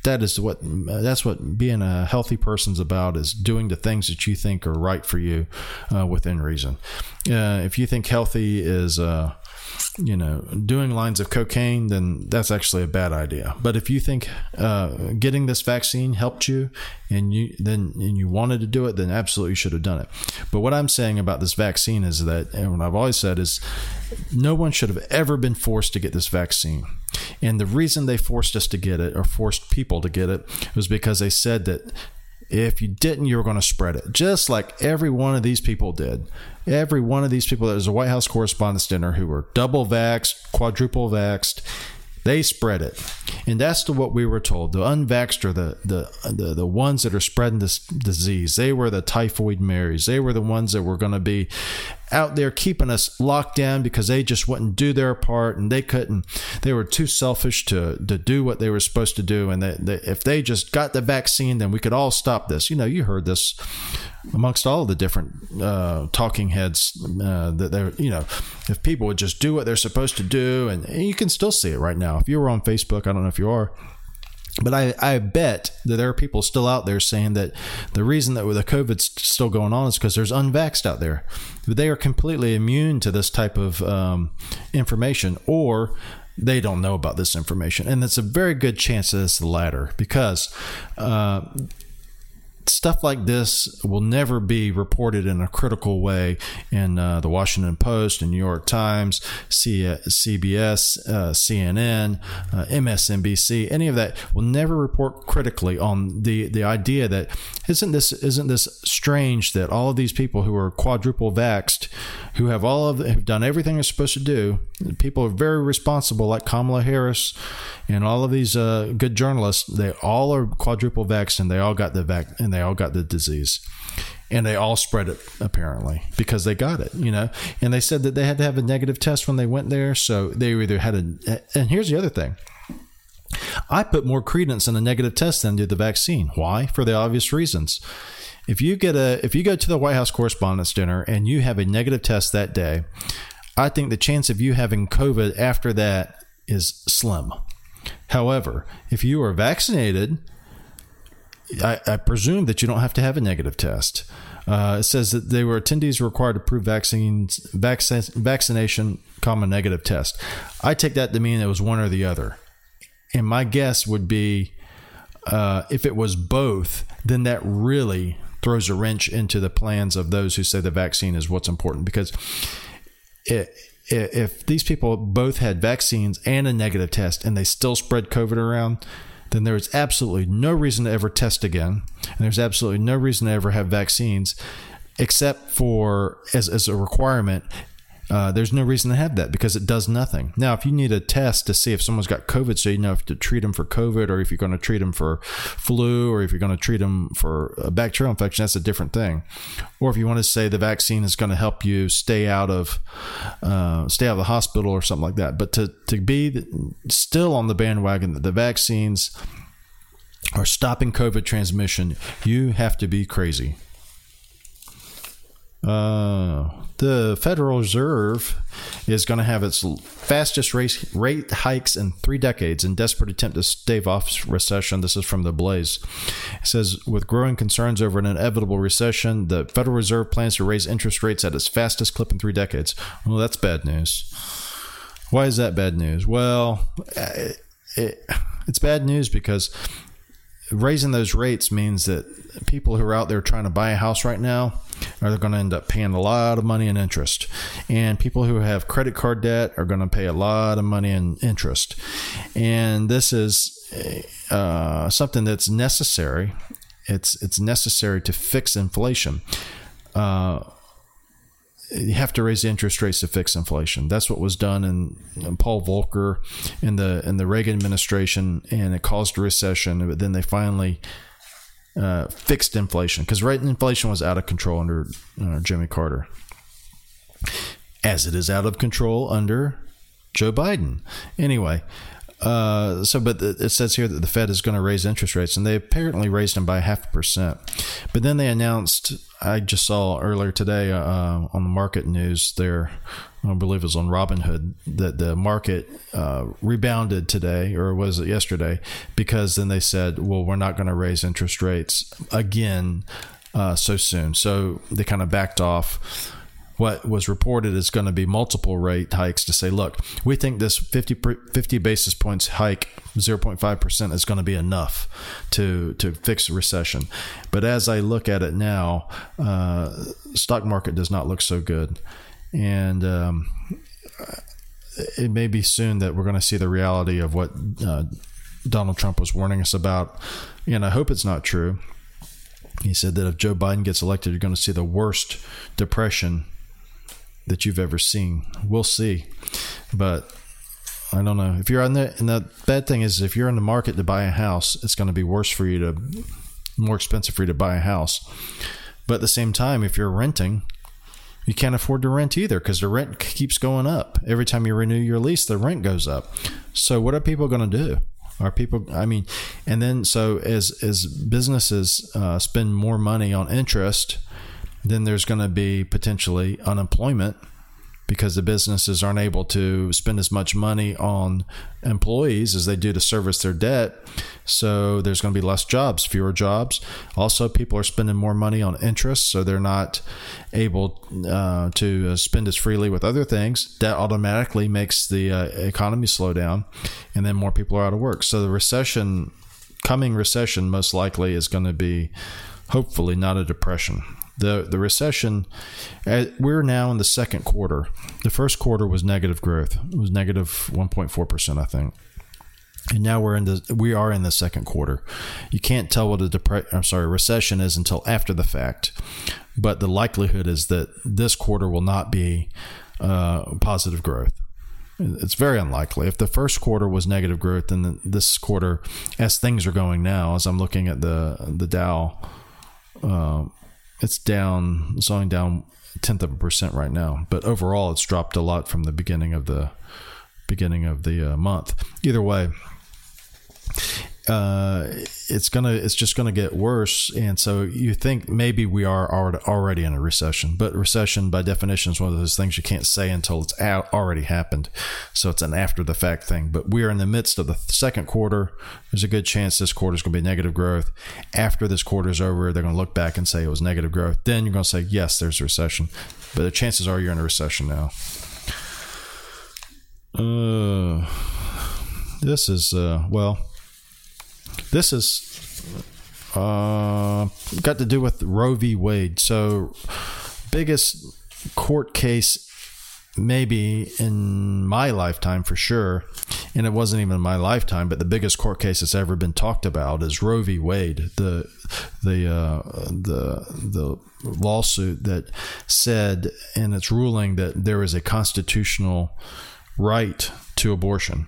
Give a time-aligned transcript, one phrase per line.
[0.03, 4.25] that is what that's what being a healthy person's about is doing the things that
[4.25, 5.47] you think are right for you
[5.93, 6.77] uh, within reason.
[7.29, 9.33] Uh, if you think healthy is uh,
[9.97, 13.55] you know, doing lines of cocaine, then that's actually a bad idea.
[13.61, 16.69] But if you think uh, getting this vaccine helped you,
[17.09, 19.99] and you then and you wanted to do it, then absolutely you should have done
[19.99, 20.07] it.
[20.51, 23.59] But what I'm saying about this vaccine is that, and what I've always said is,
[24.33, 26.85] no one should have ever been forced to get this vaccine.
[27.41, 30.45] And the reason they forced us to get it, or forced people to get it,
[30.75, 31.91] was because they said that
[32.49, 35.61] if you didn't, you were going to spread it, just like every one of these
[35.61, 36.27] people did.
[36.65, 39.85] Every one of these people that was a White House Correspondents' Dinner who were double
[39.85, 41.61] vaxxed, quadruple vaxxed,
[42.23, 43.01] they spread it.
[43.47, 44.73] And that's to what we were told.
[44.73, 48.55] The unvaxxed are the, the, the, the ones that are spreading this disease.
[48.55, 50.05] They were the typhoid Marys.
[50.05, 51.47] They were the ones that were going to be
[52.11, 55.81] out there keeping us locked down because they just wouldn't do their part and they
[55.81, 56.25] couldn't
[56.61, 59.49] they were too selfish to to do what they were supposed to do.
[59.49, 62.69] And they, they, if they just got the vaccine then we could all stop this.
[62.69, 63.59] You know you heard this
[64.33, 68.25] amongst all the different uh, talking heads uh, that they're you know
[68.67, 71.51] if people would just do what they're supposed to do and, and you can still
[71.51, 72.17] see it right now.
[72.17, 73.71] If you were on facebook i don't know if you are
[74.61, 77.51] but I, I bet that there are people still out there saying that
[77.93, 81.25] the reason that the COVID's still going on is because there's unvaxxed out there.
[81.67, 84.31] But They are completely immune to this type of um,
[84.73, 85.95] information, or
[86.37, 87.87] they don't know about this information.
[87.87, 90.53] And it's a very good chance that it's the latter because
[90.97, 91.41] uh,
[92.67, 96.37] stuff like this will never be reported in a critical way
[96.71, 102.21] in uh, the Washington Post and New York Times, C- CBS, uh, CNN,
[102.53, 103.71] uh, MSNBC.
[103.71, 107.29] Any of that will never report critically on the the idea that
[107.67, 111.87] isn't this isn't this strange that all of these people who are quadruple vaxxed,
[112.35, 114.59] who have all of the, have done everything they're supposed to do,
[114.97, 117.33] people are very responsible, like Kamala Harris
[117.89, 121.73] and all of these uh, good journalists, they all are quadruple vaxxed and they all
[121.73, 123.59] got the vac and they all got the disease.
[124.31, 127.29] And they all spread it apparently because they got it, you know.
[127.61, 129.93] And they said that they had to have a negative test when they went there,
[129.93, 131.41] so they either had a.
[131.55, 132.35] And here's the other thing:
[133.69, 136.31] I put more credence in a negative test than did the vaccine.
[136.33, 136.65] Why?
[136.65, 137.81] For the obvious reasons.
[138.47, 141.41] If you get a, if you go to the White House Correspondents' Dinner and you
[141.41, 142.83] have a negative test that day,
[143.57, 147.31] I think the chance of you having COVID after that is slim.
[148.09, 150.17] However, if you are vaccinated,
[151.63, 154.03] I, I presume that you don't have to have a negative test.
[154.47, 159.83] Uh, it says that they were attendees required to prove vaccines, vaccine, vaccination, comma negative
[159.83, 160.21] test.
[160.63, 162.37] I take that to mean it was one or the other.
[163.13, 164.53] And my guess would be
[165.27, 170.11] uh, if it was both, then that really throws a wrench into the plans of
[170.11, 172.11] those who say the vaccine is what's important because
[173.25, 173.53] it,
[173.87, 178.37] if these people both had vaccines and a negative test and they still spread COVID
[178.37, 178.85] around,
[179.31, 181.83] then there is absolutely no reason to ever test again.
[182.05, 184.35] And there's absolutely no reason to ever have vaccines
[184.97, 187.45] except for as, as a requirement
[188.09, 190.33] Uh, there's no reason to have that because it does nothing.
[190.35, 192.93] Now, if you need a test to see if someone's got COVID, so you know
[192.93, 196.11] if to treat them for COVID or if you're going to treat them for flu
[196.11, 199.21] or if you're going to treat them for a bacterial infection, that's a different thing.
[199.79, 202.49] Or if you want to say the vaccine is going to help you stay out
[202.49, 202.79] of
[203.43, 205.37] uh, stay out of the hospital or something like that.
[205.37, 206.45] But to to be
[206.89, 209.15] still on the bandwagon that the vaccines
[210.33, 213.55] are stopping COVID transmission, you have to be crazy.
[215.61, 218.37] Uh, the Federal Reserve
[218.87, 223.35] is going to have its fastest rate, rate hikes in three decades in desperate attempt
[223.35, 224.79] to stave off recession.
[224.79, 225.79] This is from the Blaze.
[226.41, 230.65] It says, with growing concerns over an inevitable recession, the Federal Reserve plans to raise
[230.65, 232.73] interest rates at its fastest clip in three decades.
[233.05, 234.13] Well, that's bad news.
[235.09, 236.07] Why is that bad news?
[236.07, 237.41] Well, it,
[237.75, 238.05] it,
[238.47, 239.53] it's bad news because
[240.51, 242.05] raising those rates means that
[242.45, 244.61] people who are out there trying to buy a house right now
[245.01, 247.27] are going to end up paying a lot of money in interest.
[247.67, 250.91] And people who have credit card debt are going to pay a lot of money
[250.91, 251.75] in interest.
[252.35, 253.55] And this is
[254.31, 256.33] uh, something that's necessary.
[256.87, 259.21] It's it's necessary to fix inflation.
[259.93, 260.43] Uh,
[261.71, 263.87] you have to raise interest rates to fix inflation.
[263.87, 266.17] That's what was done in, in, Paul Volcker
[266.61, 269.87] in the in the Reagan administration, and it caused a recession.
[269.87, 270.79] But then they finally
[271.75, 274.87] uh, fixed inflation because right inflation was out of control under
[275.21, 276.07] uh, Jimmy Carter,
[277.83, 279.59] as it is out of control under
[280.13, 280.81] Joe Biden.
[281.17, 281.61] Anyway,
[282.21, 285.37] uh, so, but it says here that the Fed is going to raise interest rates,
[285.37, 287.37] and they apparently raised them by half a percent.
[287.93, 292.71] But then they announced, I just saw earlier today uh, on the market news there,
[293.23, 298.07] I believe it was on Robinhood, that the market uh, rebounded today, or was it
[298.07, 298.59] yesterday?
[298.95, 302.83] Because then they said, well, we're not going to raise interest rates again
[303.33, 304.13] uh, so soon.
[304.13, 306.13] So they kind of backed off
[306.59, 310.39] what was reported is going to be multiple rate hikes to say, look, we think
[310.39, 310.95] this 50,
[311.33, 312.67] 50 basis points hike,
[312.97, 314.89] 0.5% is going to be enough
[315.31, 316.83] to, to fix recession.
[317.31, 319.73] But as I look at it now, uh,
[320.15, 321.79] stock market does not look so good.
[322.33, 323.31] And, um,
[324.97, 327.31] it may be soon that we're going to see the reality of what
[327.65, 327.83] uh,
[328.47, 329.97] Donald Trump was warning us about.
[330.45, 331.59] And I hope it's not true.
[332.63, 335.17] He said that if Joe Biden gets elected, you're going to see the worst
[335.55, 336.25] depression
[337.29, 338.25] that you've ever seen.
[338.43, 339.05] We'll see,
[339.73, 340.13] but
[340.91, 341.93] I don't know if you're on the.
[341.97, 344.75] And the bad thing is, if you're in the market to buy a house, it's
[344.75, 346.03] going to be worse for you to,
[346.57, 348.07] more expensive for you to buy a house.
[348.87, 350.41] But at the same time, if you're renting,
[351.25, 354.55] you can't afford to rent either because the rent keeps going up every time you
[354.55, 355.25] renew your lease.
[355.25, 356.11] The rent goes up.
[356.53, 357.77] So what are people going to do?
[358.19, 358.65] Are people?
[358.71, 359.05] I mean,
[359.45, 363.97] and then so as as businesses uh, spend more money on interest
[364.63, 367.17] then there's going to be potentially unemployment
[367.89, 371.25] because the businesses aren't able to spend as much money on
[371.63, 373.75] employees as they do to service their debt.
[374.25, 376.61] So there's going to be less jobs, fewer jobs.
[376.95, 379.81] Also, people are spending more money on interest, so they're not
[380.33, 383.57] able uh, to spend as freely with other things.
[383.57, 386.45] That automatically makes the uh, economy slow down,
[386.93, 388.03] and then more people are out of work.
[388.03, 389.09] So the recession,
[389.63, 391.89] coming recession, most likely is going to be
[392.49, 393.81] hopefully not a depression
[394.19, 395.25] the the recession
[395.87, 397.67] uh, we're now in the second quarter.
[398.03, 399.57] The first quarter was negative growth.
[399.71, 401.73] It was negative 1.4% i think.
[402.71, 404.83] And now we're in the we are in the second quarter.
[405.31, 408.71] You can't tell what a depression i'm sorry recession is until after the fact
[409.37, 412.29] but the likelihood is that this quarter will not be
[412.79, 414.13] uh, positive growth.
[414.79, 415.87] It's very unlikely.
[415.87, 418.61] If the first quarter was negative growth, then this quarter,
[418.97, 421.97] as things are going now, as I'm looking at the the Dow
[422.81, 423.25] uh,
[423.81, 424.73] it's down.
[424.77, 425.43] It's only down
[425.81, 429.13] tenth of a percent right now, but overall, it's dropped a lot from the beginning
[429.13, 429.51] of the
[430.27, 431.55] beginning of the uh, month.
[431.83, 432.29] Either way,
[434.09, 434.67] uh,
[435.07, 436.89] it's gonna it's just gonna get worse.
[436.95, 441.71] And so you think maybe we are already in a recession but recession by definition
[441.71, 444.49] is one of those things you can't say until it's already happened.
[444.93, 446.29] So it's an after the fact thing.
[446.29, 448.31] But we are in the midst of the second quarter.
[448.71, 450.71] There's a good chance this quarter is going to be negative growth.
[451.13, 453.71] After this quarter is over they're going to look back and say it was negative
[453.71, 453.99] growth.
[454.05, 455.69] Then you're going to say yes there's a recession.
[456.15, 457.69] But the chances are you're in a recession now.
[459.93, 460.87] Uh,
[462.01, 463.28] this is uh, well
[464.51, 465.05] this is
[466.15, 467.07] uh,
[467.41, 468.55] got to do with Roe v.
[468.55, 468.99] Wade.
[468.99, 469.55] So,
[470.31, 470.85] biggest
[471.35, 472.25] court case
[472.97, 475.85] maybe in my lifetime for sure
[476.35, 479.13] and it wasn't even in my lifetime, but the biggest court case that's ever been
[479.13, 480.39] talked about is Roe v.
[480.39, 481.29] Wade, the
[481.83, 485.11] the uh, the the lawsuit that
[485.47, 488.97] said in its ruling that there is a constitutional
[489.59, 491.07] right to abortion.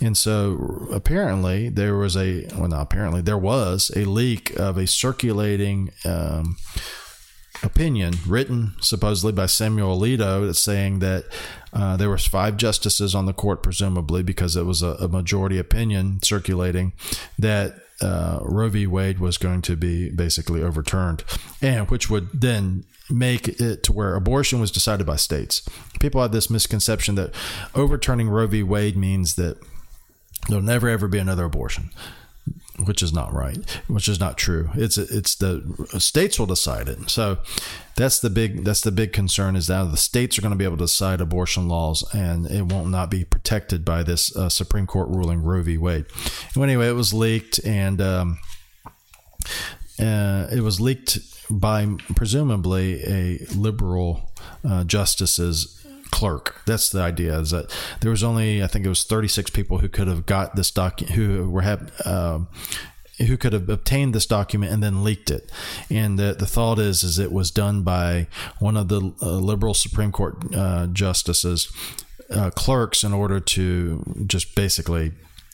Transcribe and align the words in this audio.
And 0.00 0.16
so 0.16 0.88
apparently 0.92 1.68
there 1.68 1.96
was 1.96 2.16
a, 2.16 2.46
well, 2.56 2.68
not 2.68 2.82
apparently, 2.82 3.22
there 3.22 3.38
was 3.38 3.90
a 3.96 4.04
leak 4.04 4.58
of 4.58 4.76
a 4.76 4.86
circulating 4.86 5.90
um, 6.04 6.56
opinion 7.62 8.14
written 8.26 8.74
supposedly 8.80 9.32
by 9.32 9.46
Samuel 9.46 9.98
Alito 9.98 10.44
that's 10.44 10.58
saying 10.58 10.98
that 10.98 11.24
uh, 11.72 11.96
there 11.96 12.10
was 12.10 12.26
five 12.26 12.56
justices 12.56 13.14
on 13.14 13.26
the 13.26 13.32
court, 13.32 13.62
presumably 13.62 14.22
because 14.22 14.56
it 14.56 14.64
was 14.64 14.82
a, 14.82 14.94
a 15.00 15.08
majority 15.08 15.58
opinion 15.58 16.20
circulating 16.22 16.92
that 17.38 17.76
uh, 18.02 18.40
Roe 18.42 18.68
v. 18.68 18.86
Wade 18.86 19.20
was 19.20 19.38
going 19.38 19.62
to 19.62 19.76
be 19.76 20.10
basically 20.10 20.60
overturned, 20.60 21.22
and 21.62 21.88
which 21.88 22.10
would 22.10 22.28
then 22.32 22.84
make 23.12 23.48
it 23.48 23.82
to 23.84 23.92
where 23.92 24.14
abortion 24.14 24.60
was 24.60 24.70
decided 24.70 25.06
by 25.06 25.16
states. 25.16 25.68
People 26.00 26.22
have 26.22 26.32
this 26.32 26.50
misconception 26.50 27.14
that 27.16 27.34
overturning 27.74 28.28
Roe 28.28 28.46
v. 28.46 28.62
Wade 28.62 28.96
means 28.96 29.34
that 29.34 29.58
there'll 30.48 30.62
never 30.62 30.88
ever 30.88 31.08
be 31.08 31.18
another 31.18 31.44
abortion 31.44 31.90
which 32.84 33.02
is 33.02 33.12
not 33.12 33.32
right, 33.32 33.58
which 33.86 34.08
is 34.08 34.18
not 34.18 34.36
true. 34.36 34.70
It's 34.74 34.98
it's 34.98 35.34
the 35.34 35.62
states 35.98 36.38
will 36.38 36.46
decide 36.46 36.88
it. 36.88 37.10
So 37.10 37.38
that's 37.96 38.18
the 38.20 38.30
big 38.30 38.64
that's 38.64 38.80
the 38.80 38.90
big 38.90 39.12
concern 39.12 39.56
is 39.56 39.66
that 39.66 39.90
the 39.90 39.96
states 39.96 40.38
are 40.38 40.42
going 40.42 40.52
to 40.52 40.58
be 40.58 40.64
able 40.64 40.78
to 40.78 40.84
decide 40.84 41.20
abortion 41.20 41.68
laws, 41.68 42.02
and 42.14 42.46
it 42.46 42.62
won't 42.62 42.88
not 42.88 43.10
be 43.10 43.24
protected 43.24 43.84
by 43.84 44.02
this 44.02 44.34
uh, 44.36 44.48
Supreme 44.48 44.86
Court 44.86 45.08
ruling 45.08 45.42
Roe 45.42 45.62
v. 45.62 45.76
Wade. 45.78 46.06
Well, 46.56 46.64
anyway, 46.64 46.88
it 46.88 46.94
was 46.94 47.12
leaked, 47.12 47.60
and 47.64 48.00
um, 48.00 48.38
uh, 50.00 50.48
it 50.50 50.62
was 50.62 50.80
leaked 50.80 51.18
by 51.50 51.96
presumably 52.14 53.02
a 53.04 53.38
liberal 53.54 54.30
uh, 54.64 54.84
justice's 54.84 55.84
clerk. 56.10 56.60
That's 56.66 56.90
the 56.90 57.00
idea. 57.00 57.38
Is 57.40 57.50
that 57.50 57.74
there 58.00 58.10
was 58.10 58.22
only 58.22 58.62
I 58.62 58.68
think 58.68 58.86
it 58.86 58.88
was 58.88 59.04
36 59.04 59.50
people 59.50 59.78
who 59.78 59.88
could 59.88 60.06
have 60.06 60.26
got 60.26 60.54
this 60.54 60.70
document 60.70 61.16
who 61.16 61.50
were 61.50 61.62
have. 61.62 61.92
Uh, 62.04 62.40
who 63.26 63.36
could 63.36 63.52
have 63.52 63.68
obtained 63.68 64.14
this 64.14 64.26
document 64.26 64.72
and 64.72 64.82
then 64.82 65.04
leaked 65.04 65.30
it. 65.30 65.52
And 65.90 66.18
the, 66.18 66.34
the 66.36 66.46
thought 66.46 66.80
is, 66.80 67.04
is 67.04 67.18
it 67.20 67.30
was 67.30 67.52
done 67.52 67.82
by 67.82 68.26
one 68.58 68.76
of 68.76 68.88
the 68.88 69.12
uh, 69.22 69.36
liberal 69.36 69.74
Supreme 69.74 70.10
Court 70.10 70.36
uh, 70.52 70.86
justices, 70.88 71.70
uh, 72.30 72.50
clerks, 72.50 73.04
in 73.04 73.12
order 73.12 73.38
to 73.38 74.24
just 74.26 74.56
basically 74.56 75.12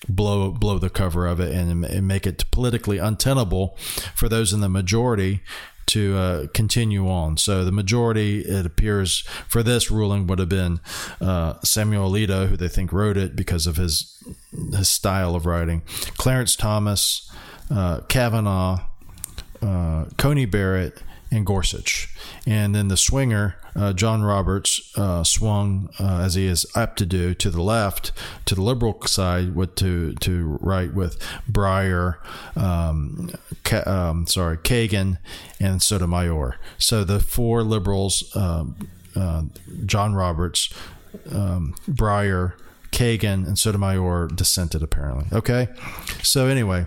blow 0.09 0.53
blow 0.53 0.79
the 0.79 0.89
cover 0.89 1.27
of 1.27 1.41
it 1.41 1.53
and, 1.53 1.85
and 1.85 2.07
make 2.07 2.27
it 2.27 2.49
politically 2.53 2.99
untenable 2.99 3.77
for 4.15 4.29
those 4.29 4.53
in 4.53 4.61
the 4.61 4.69
majority 4.69 5.43
to 5.89 6.17
uh, 6.17 6.47
continue 6.55 7.09
on. 7.09 7.37
So 7.37 7.65
the 7.65 7.73
majority, 7.73 8.41
it 8.41 8.65
appears, 8.65 9.21
for 9.49 9.63
this 9.63 9.91
ruling 9.91 10.27
would 10.27 10.39
have 10.39 10.49
been 10.49 10.81
uh, 11.21 11.55
Samuel 11.65 12.11
Alito, 12.11 12.49
who 12.49 12.57
they 12.57 12.69
think 12.69 12.93
wrote 12.93 13.17
it 13.17 13.37
because 13.37 13.67
of 13.67 13.77
his 13.77 14.15
his 14.75 14.89
style 14.89 15.35
of 15.35 15.47
writing, 15.47 15.83
Clarence 16.17 16.55
Thomas, 16.57 17.31
uh, 17.71 18.01
Kavanaugh, 18.09 18.81
uh, 19.63 20.05
Coney 20.17 20.45
Barrett, 20.45 21.03
and 21.31 21.47
Gorsuch. 21.47 22.15
And 22.47 22.75
then 22.75 22.89
the 22.89 22.97
swinger, 22.97 23.57
uh, 23.79 23.93
John 23.93 24.23
Roberts, 24.23 24.93
uh, 24.99 25.23
swung 25.23 25.89
uh, 26.01 26.23
as 26.23 26.35
he 26.35 26.47
is 26.47 26.67
apt 26.75 26.99
to 26.99 27.07
do 27.07 27.33
to 27.35 27.51
the 27.51 27.63
left, 27.63 28.13
to 28.47 28.55
the 28.55 28.63
liberal 28.63 29.01
side, 29.07 29.55
with 29.55 29.77
to 29.77 30.15
to 30.15 30.59
right 30.61 30.93
with 30.93 31.19
Breyer, 31.51 32.17
um, 32.57 33.31
um, 33.87 34.27
sorry, 34.27 34.59
Kagan, 34.59 35.19
and 35.61 35.81
Sotomayor. 35.81 36.57
So 36.79 37.05
the 37.05 37.21
four 37.21 37.63
liberals, 37.63 38.35
um, 38.35 38.89
uh, 39.15 39.45
John 39.87 40.15
Roberts, 40.15 40.73
um, 41.33 41.75
Breyer. 41.89 42.55
Kagan 42.91 43.47
and 43.47 43.59
Sotomayor 43.59 44.29
dissented 44.29 44.83
apparently. 44.83 45.27
Okay, 45.31 45.69
so 46.23 46.47
anyway, 46.47 46.87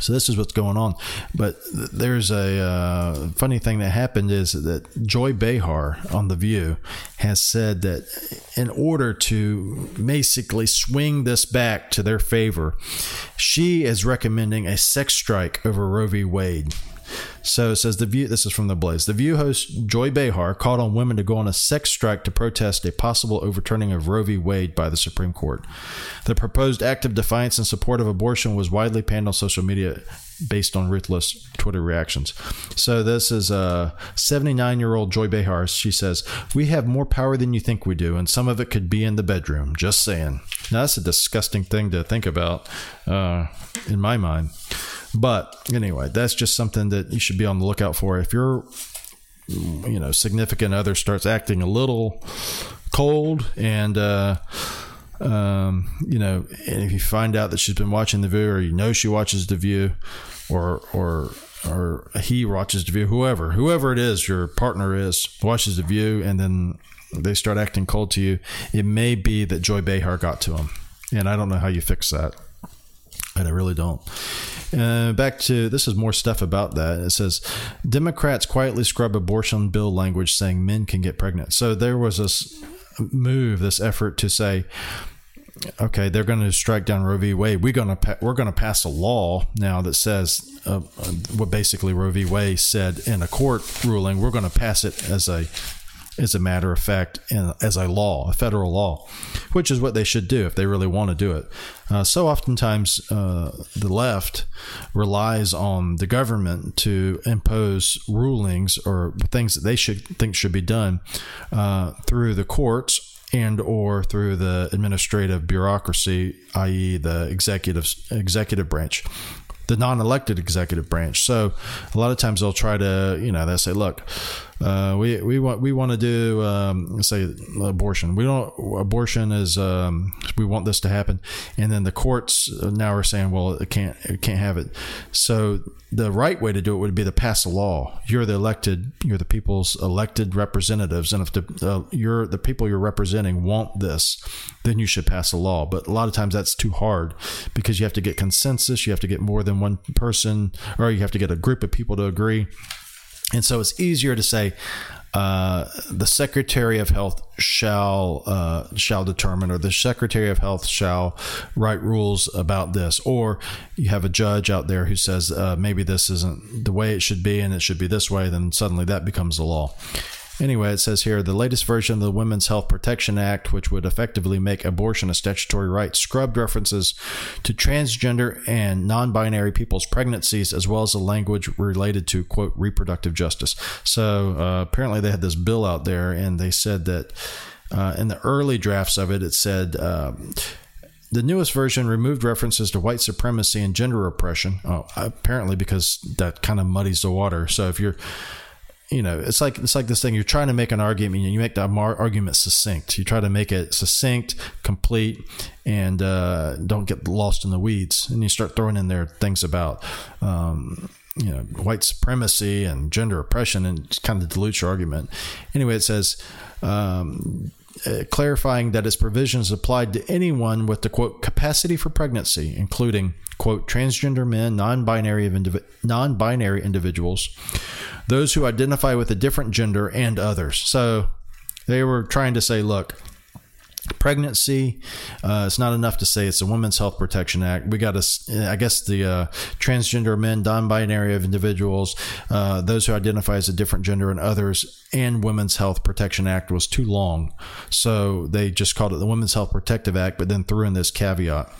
so 0.00 0.12
this 0.12 0.28
is 0.28 0.36
what's 0.36 0.52
going 0.52 0.76
on. 0.76 0.94
But 1.34 1.56
there's 1.72 2.30
a 2.30 2.58
uh, 2.58 3.28
funny 3.30 3.58
thing 3.58 3.78
that 3.80 3.90
happened 3.90 4.30
is 4.30 4.52
that 4.52 5.06
Joy 5.06 5.32
Behar 5.32 5.98
on 6.12 6.28
The 6.28 6.36
View 6.36 6.76
has 7.18 7.40
said 7.42 7.82
that 7.82 8.06
in 8.56 8.70
order 8.70 9.12
to 9.12 9.88
basically 10.04 10.66
swing 10.66 11.24
this 11.24 11.44
back 11.44 11.90
to 11.92 12.02
their 12.02 12.18
favor, 12.18 12.76
she 13.36 13.84
is 13.84 14.04
recommending 14.04 14.66
a 14.66 14.76
sex 14.76 15.14
strike 15.14 15.64
over 15.66 15.88
Roe 15.88 16.06
v. 16.06 16.24
Wade. 16.24 16.74
So 17.42 17.72
it 17.72 17.76
says 17.76 17.96
the 17.96 18.06
view. 18.06 18.28
This 18.28 18.46
is 18.46 18.52
from 18.52 18.68
the 18.68 18.76
Blaze. 18.76 19.06
The 19.06 19.12
View 19.12 19.36
host 19.36 19.86
Joy 19.86 20.10
Behar 20.10 20.54
called 20.54 20.80
on 20.80 20.94
women 20.94 21.16
to 21.16 21.22
go 21.22 21.36
on 21.36 21.48
a 21.48 21.52
sex 21.52 21.90
strike 21.90 22.24
to 22.24 22.30
protest 22.30 22.84
a 22.84 22.92
possible 22.92 23.40
overturning 23.42 23.92
of 23.92 24.08
Roe 24.08 24.22
v. 24.22 24.36
Wade 24.36 24.74
by 24.74 24.88
the 24.88 24.96
Supreme 24.96 25.32
Court. 25.32 25.64
The 26.26 26.34
proposed 26.34 26.82
act 26.82 27.04
of 27.04 27.14
defiance 27.14 27.58
in 27.58 27.64
support 27.64 28.00
of 28.00 28.06
abortion 28.06 28.54
was 28.54 28.70
widely 28.70 29.02
panned 29.02 29.28
on 29.28 29.34
social 29.34 29.64
media 29.64 30.02
based 30.46 30.76
on 30.76 30.88
ruthless 30.88 31.48
Twitter 31.56 31.82
reactions. 31.82 32.32
So 32.76 33.02
this 33.02 33.32
is 33.32 33.50
a 33.50 33.94
79 34.14 34.78
year 34.78 34.94
old 34.94 35.10
Joy 35.10 35.28
Behar. 35.28 35.66
She 35.66 35.90
says, 35.90 36.22
"We 36.54 36.66
have 36.66 36.86
more 36.86 37.06
power 37.06 37.36
than 37.36 37.54
you 37.54 37.60
think 37.60 37.86
we 37.86 37.94
do, 37.94 38.16
and 38.16 38.28
some 38.28 38.48
of 38.48 38.60
it 38.60 38.70
could 38.70 38.88
be 38.88 39.04
in 39.04 39.16
the 39.16 39.22
bedroom." 39.22 39.74
Just 39.76 40.02
saying. 40.02 40.40
Now 40.70 40.82
that's 40.82 40.96
a 40.96 41.02
disgusting 41.02 41.64
thing 41.64 41.90
to 41.90 42.04
think 42.04 42.26
about, 42.26 42.68
uh, 43.06 43.46
in 43.88 44.00
my 44.00 44.16
mind. 44.16 44.50
But 45.14 45.56
anyway, 45.72 46.10
that's 46.12 46.34
just 46.34 46.54
something 46.54 46.90
that 46.90 47.12
you 47.12 47.20
should 47.20 47.38
be 47.38 47.46
on 47.46 47.58
the 47.58 47.64
lookout 47.64 47.96
for. 47.96 48.18
If 48.18 48.32
your 48.32 48.64
you 49.48 49.98
know 49.98 50.12
significant 50.12 50.74
other 50.74 50.94
starts 50.94 51.24
acting 51.24 51.62
a 51.62 51.66
little 51.66 52.22
cold 52.92 53.50
and 53.56 53.96
uh, 53.96 54.36
um, 55.20 55.90
you 56.06 56.18
know, 56.18 56.44
and 56.66 56.82
if 56.82 56.92
you 56.92 57.00
find 57.00 57.34
out 57.34 57.50
that 57.50 57.58
she's 57.58 57.74
been 57.74 57.90
watching 57.90 58.20
the 58.20 58.28
view, 58.28 58.50
or 58.50 58.60
you 58.60 58.72
know 58.72 58.92
she 58.92 59.08
watches 59.08 59.46
the 59.46 59.56
view, 59.56 59.92
or 60.48 60.82
or 60.92 61.30
or 61.68 62.10
he 62.20 62.44
watches 62.44 62.84
the 62.84 62.92
view, 62.92 63.06
whoever 63.06 63.52
whoever 63.52 63.92
it 63.92 63.98
is, 63.98 64.28
your 64.28 64.46
partner 64.46 64.94
is 64.94 65.28
watches 65.42 65.76
the 65.76 65.82
view, 65.82 66.22
and 66.22 66.38
then 66.38 66.78
they 67.16 67.34
start 67.34 67.58
acting 67.58 67.86
cold 67.86 68.10
to 68.12 68.20
you. 68.20 68.38
It 68.72 68.84
may 68.84 69.14
be 69.14 69.44
that 69.46 69.60
Joy 69.60 69.80
Behar 69.80 70.18
got 70.18 70.40
to 70.42 70.56
him, 70.56 70.70
and 71.12 71.28
I 71.28 71.36
don't 71.36 71.48
know 71.48 71.58
how 71.58 71.68
you 71.68 71.80
fix 71.80 72.10
that. 72.10 72.36
And 73.36 73.46
I 73.46 73.50
really 73.50 73.74
don't. 73.74 74.00
Uh, 74.76 75.12
back 75.12 75.38
to 75.38 75.68
this 75.68 75.88
is 75.88 75.94
more 75.94 76.12
stuff 76.12 76.42
about 76.42 76.74
that. 76.74 76.98
It 77.00 77.10
says 77.10 77.40
Democrats 77.88 78.46
quietly 78.46 78.84
scrub 78.84 79.16
abortion 79.16 79.68
bill 79.70 79.94
language 79.94 80.34
saying 80.34 80.64
men 80.64 80.86
can 80.86 81.00
get 81.00 81.18
pregnant. 81.18 81.52
So 81.52 81.74
there 81.74 81.96
was 81.96 82.18
this 82.18 82.62
move, 82.98 83.60
this 83.60 83.80
effort 83.80 84.18
to 84.18 84.28
say, 84.28 84.64
okay, 85.80 86.08
they're 86.08 86.24
going 86.24 86.40
to 86.40 86.52
strike 86.52 86.84
down 86.84 87.02
Roe 87.04 87.16
v. 87.18 87.34
Wade. 87.34 87.62
We're 87.62 87.72
going 87.72 87.88
to 87.88 87.96
pa- 87.96 88.16
we're 88.20 88.34
going 88.34 88.46
to 88.46 88.52
pass 88.52 88.84
a 88.84 88.88
law 88.88 89.46
now 89.56 89.80
that 89.82 89.94
says 89.94 90.60
uh, 90.66 90.80
what 91.36 91.50
basically 91.50 91.92
Roe 91.92 92.10
v. 92.10 92.24
Wade 92.24 92.60
said 92.60 93.00
in 93.06 93.22
a 93.22 93.28
court 93.28 93.84
ruling. 93.84 94.20
We're 94.20 94.30
going 94.30 94.48
to 94.48 94.58
pass 94.58 94.84
it 94.84 95.08
as 95.10 95.28
a 95.28 95.46
as 96.18 96.34
a 96.34 96.38
matter 96.38 96.72
of 96.72 96.78
fact, 96.78 97.20
as 97.30 97.76
a 97.76 97.88
law, 97.88 98.28
a 98.30 98.32
federal 98.32 98.72
law, 98.72 99.06
which 99.52 99.70
is 99.70 99.80
what 99.80 99.94
they 99.94 100.04
should 100.04 100.28
do 100.28 100.46
if 100.46 100.54
they 100.54 100.66
really 100.66 100.86
want 100.86 101.10
to 101.10 101.14
do 101.14 101.32
it. 101.32 101.46
Uh, 101.90 102.04
so 102.04 102.28
oftentimes, 102.28 103.00
uh, 103.10 103.50
the 103.76 103.92
left 103.92 104.44
relies 104.94 105.54
on 105.54 105.96
the 105.96 106.06
government 106.06 106.76
to 106.76 107.20
impose 107.24 107.98
rulings 108.08 108.78
or 108.78 109.14
things 109.30 109.54
that 109.54 109.62
they 109.62 109.76
should 109.76 110.04
think 110.18 110.34
should 110.34 110.52
be 110.52 110.60
done 110.60 111.00
uh, 111.52 111.92
through 112.06 112.34
the 112.34 112.44
courts 112.44 113.18
and 113.32 113.60
or 113.60 114.02
through 114.02 114.36
the 114.36 114.68
administrative 114.72 115.46
bureaucracy, 115.46 116.34
i.e., 116.54 116.96
the 116.96 117.28
executive 117.28 117.94
executive 118.10 118.68
branch 118.68 119.04
the 119.68 119.76
non-elected 119.76 120.38
executive 120.38 120.88
branch. 120.88 121.20
So 121.20 121.52
a 121.94 121.98
lot 121.98 122.10
of 122.10 122.16
times 122.16 122.40
they'll 122.40 122.54
try 122.54 122.76
to, 122.78 123.18
you 123.20 123.30
know, 123.30 123.46
they'll 123.46 123.58
say, 123.58 123.72
look, 123.72 124.02
uh, 124.60 124.96
we 124.98 125.20
we 125.22 125.38
want 125.38 125.60
we 125.60 125.72
want 125.72 125.92
to 125.92 125.96
do 125.96 126.42
um, 126.42 127.02
say 127.02 127.32
abortion. 127.62 128.16
We 128.16 128.24
don't 128.24 128.52
abortion 128.80 129.30
is 129.30 129.56
um, 129.56 130.12
we 130.36 130.44
want 130.44 130.64
this 130.64 130.80
to 130.80 130.88
happen, 130.88 131.20
and 131.56 131.70
then 131.70 131.84
the 131.84 131.92
courts 131.92 132.50
now 132.62 132.92
are 132.92 133.04
saying, 133.04 133.30
well, 133.30 133.52
it 133.52 133.70
can't 133.70 133.96
it 134.04 134.20
can't 134.20 134.38
have 134.38 134.56
it. 134.56 134.68
So 135.12 135.60
the 135.92 136.10
right 136.10 136.40
way 136.42 136.52
to 136.52 136.60
do 136.60 136.74
it 136.74 136.78
would 136.78 136.94
be 136.94 137.04
to 137.04 137.12
pass 137.12 137.44
a 137.44 137.48
law. 137.48 138.00
You're 138.06 138.26
the 138.26 138.34
elected, 138.34 138.92
you're 139.04 139.16
the 139.16 139.24
people's 139.24 139.80
elected 139.80 140.34
representatives, 140.34 141.12
and 141.12 141.22
if 141.22 141.32
the 141.32 141.44
uh, 141.62 141.88
you're 141.92 142.26
the 142.26 142.38
people 142.38 142.68
you're 142.68 142.78
representing 142.78 143.44
want 143.44 143.78
this, 143.78 144.20
then 144.64 144.80
you 144.80 144.86
should 144.86 145.06
pass 145.06 145.32
a 145.32 145.36
law. 145.36 145.66
But 145.66 145.86
a 145.86 145.92
lot 145.92 146.08
of 146.08 146.14
times 146.14 146.34
that's 146.34 146.56
too 146.56 146.70
hard 146.70 147.14
because 147.54 147.78
you 147.78 147.84
have 147.84 147.92
to 147.92 148.00
get 148.00 148.16
consensus, 148.16 148.86
you 148.86 148.92
have 148.92 149.00
to 149.00 149.06
get 149.06 149.20
more 149.20 149.44
than 149.44 149.60
one 149.60 149.76
person, 149.94 150.52
or 150.78 150.90
you 150.90 150.98
have 150.98 151.12
to 151.12 151.18
get 151.18 151.30
a 151.30 151.36
group 151.36 151.62
of 151.62 151.70
people 151.70 151.94
to 151.94 152.06
agree. 152.06 152.48
And 153.34 153.44
so 153.44 153.60
it's 153.60 153.78
easier 153.78 154.16
to 154.16 154.22
say, 154.22 154.54
uh, 155.14 155.68
the 155.90 156.06
Secretary 156.06 156.78
of 156.78 156.90
Health 156.90 157.22
shall 157.38 158.22
uh, 158.26 158.68
shall 158.76 159.04
determine, 159.04 159.50
or 159.50 159.56
the 159.56 159.72
Secretary 159.72 160.28
of 160.28 160.38
Health 160.38 160.66
shall 160.66 161.16
write 161.56 161.80
rules 161.80 162.32
about 162.34 162.74
this, 162.74 163.00
or 163.00 163.38
you 163.74 163.88
have 163.88 164.04
a 164.04 164.10
judge 164.10 164.50
out 164.50 164.66
there 164.66 164.84
who 164.84 164.96
says 164.96 165.32
uh, 165.32 165.56
maybe 165.58 165.82
this 165.82 166.10
isn't 166.10 166.64
the 166.64 166.72
way 166.72 166.94
it 166.94 167.00
should 167.00 167.22
be, 167.22 167.40
and 167.40 167.54
it 167.54 167.60
should 167.60 167.78
be 167.78 167.86
this 167.86 168.10
way. 168.10 168.28
Then 168.28 168.52
suddenly 168.52 168.84
that 168.84 169.04
becomes 169.06 169.38
the 169.38 169.44
law. 169.44 169.74
Anyway, 170.40 170.72
it 170.72 170.78
says 170.78 171.02
here 171.02 171.22
the 171.22 171.32
latest 171.32 171.64
version 171.64 171.94
of 171.94 172.00
the 172.00 172.10
Women's 172.12 172.46
Health 172.46 172.68
Protection 172.68 173.18
Act, 173.18 173.52
which 173.52 173.70
would 173.70 173.84
effectively 173.84 174.38
make 174.38 174.64
abortion 174.64 175.10
a 175.10 175.14
statutory 175.14 175.68
right, 175.68 175.96
scrubbed 175.96 176.36
references 176.36 176.94
to 177.42 177.52
transgender 177.52 178.46
and 178.46 178.86
non 178.86 179.10
binary 179.10 179.50
people's 179.50 179.86
pregnancies, 179.86 180.52
as 180.52 180.68
well 180.68 180.82
as 180.82 180.92
the 180.92 180.98
language 180.98 181.48
related 181.58 182.06
to, 182.08 182.24
quote, 182.24 182.52
reproductive 182.56 183.14
justice. 183.14 183.56
So 183.82 184.36
uh, 184.38 184.62
apparently 184.62 185.00
they 185.00 185.10
had 185.10 185.22
this 185.22 185.34
bill 185.34 185.64
out 185.64 185.84
there, 185.84 186.12
and 186.12 186.38
they 186.38 186.52
said 186.52 186.84
that 186.84 187.12
uh, 187.72 187.96
in 187.98 188.08
the 188.08 188.20
early 188.20 188.58
drafts 188.58 188.96
of 188.98 189.10
it, 189.10 189.22
it 189.22 189.34
said. 189.34 189.76
Um, 189.76 190.34
the 191.10 191.22
newest 191.22 191.52
version 191.52 191.88
removed 191.88 192.22
references 192.22 192.70
to 192.72 192.80
white 192.80 193.00
supremacy 193.00 193.62
and 193.62 193.74
gender 193.74 194.06
oppression. 194.06 194.60
Oh, 194.62 194.86
apparently, 194.94 195.56
because 195.56 196.00
that 196.18 196.42
kind 196.42 196.60
of 196.60 196.66
muddies 196.66 197.00
the 197.00 197.10
water. 197.10 197.48
So 197.48 197.70
if 197.70 197.80
you're 197.80 197.96
you 198.90 199.02
know, 199.02 199.18
it's 199.18 199.40
like 199.40 199.58
it's 199.58 199.74
like 199.74 199.86
this 199.86 200.00
thing. 200.00 200.14
You're 200.14 200.24
trying 200.24 200.46
to 200.46 200.54
make 200.54 200.72
an 200.72 200.80
argument, 200.80 201.22
and 201.22 201.32
you 201.32 201.38
make 201.38 201.54
the 201.54 201.62
argument 201.62 202.36
succinct. 202.36 202.96
You 202.96 203.04
try 203.04 203.20
to 203.20 203.28
make 203.28 203.52
it 203.52 203.74
succinct, 203.74 204.34
complete, 204.62 205.22
and 205.66 206.00
uh, 206.00 206.56
don't 206.56 206.86
get 206.86 207.06
lost 207.06 207.44
in 207.44 207.50
the 207.50 207.58
weeds. 207.58 208.08
And 208.08 208.22
you 208.22 208.30
start 208.30 208.56
throwing 208.56 208.76
in 208.76 208.88
there 208.88 209.06
things 209.06 209.44
about, 209.44 209.84
um, 210.22 210.88
you 211.16 211.30
know, 211.30 211.40
white 211.62 211.84
supremacy 211.84 212.64
and 212.64 212.90
gender 212.90 213.20
oppression, 213.20 213.66
and 213.66 213.98
kind 214.02 214.22
of 214.22 214.30
dilutes 214.30 214.62
your 214.62 214.70
argument. 214.70 215.10
Anyway, 215.54 215.74
it 215.76 215.82
says. 215.82 216.16
Um, 216.62 217.52
uh, 217.86 218.04
clarifying 218.10 218.72
that 218.72 218.86
its 218.86 218.96
provisions 218.96 219.50
applied 219.50 219.92
to 219.92 220.10
anyone 220.10 220.66
with 220.66 220.82
the 220.82 220.88
quote 220.88 221.22
capacity 221.22 221.76
for 221.76 221.90
pregnancy, 221.90 222.54
including 222.56 223.14
quote 223.38 223.68
transgender 223.68 224.26
men, 224.26 224.56
non-binary 224.56 225.28
indiv- 225.30 225.64
non-binary 225.82 226.62
individuals, 226.62 227.28
those 228.08 228.34
who 228.34 228.46
identify 228.46 228.94
with 228.94 229.10
a 229.10 229.14
different 229.14 229.52
gender, 229.52 229.88
and 229.88 230.18
others. 230.18 230.58
So 230.58 231.10
they 231.66 231.82
were 231.84 232.02
trying 232.02 232.34
to 232.34 232.40
say, 232.40 232.62
look, 232.62 232.94
pregnancy 233.98 234.80
uh, 235.22 235.44
it's 235.46 235.58
not 235.58 235.72
enough 235.72 235.98
to 235.98 236.06
say 236.06 236.26
it's 236.26 236.40
a 236.40 236.46
women's 236.46 236.78
health 236.78 236.98
protection 236.98 237.42
act 237.42 237.66
we 237.66 237.78
got 237.78 237.92
to 237.92 238.48
i 238.50 238.56
guess 238.56 238.82
the 238.82 239.04
uh, 239.04 239.26
transgender 239.58 240.18
men 240.18 240.42
non-binary 240.42 241.14
of 241.14 241.24
individuals 241.24 241.96
uh, 242.30 242.60
those 242.60 242.86
who 242.86 242.92
identify 242.92 243.36
as 243.36 243.48
a 243.48 243.52
different 243.52 243.84
gender 243.84 244.10
and 244.10 244.20
others 244.20 244.86
and 244.92 245.22
women's 245.22 245.56
health 245.56 245.84
protection 245.84 246.26
act 246.26 246.50
was 246.50 246.66
too 246.66 246.84
long 246.84 247.32
so 247.70 248.26
they 248.28 248.50
just 248.50 248.74
called 248.74 248.92
it 248.92 248.96
the 248.96 249.06
women's 249.06 249.34
health 249.34 249.50
protective 249.50 249.96
act 249.96 250.18
but 250.18 250.28
then 250.28 250.44
threw 250.44 250.66
in 250.66 250.74
this 250.74 250.90
caveat 250.90 251.52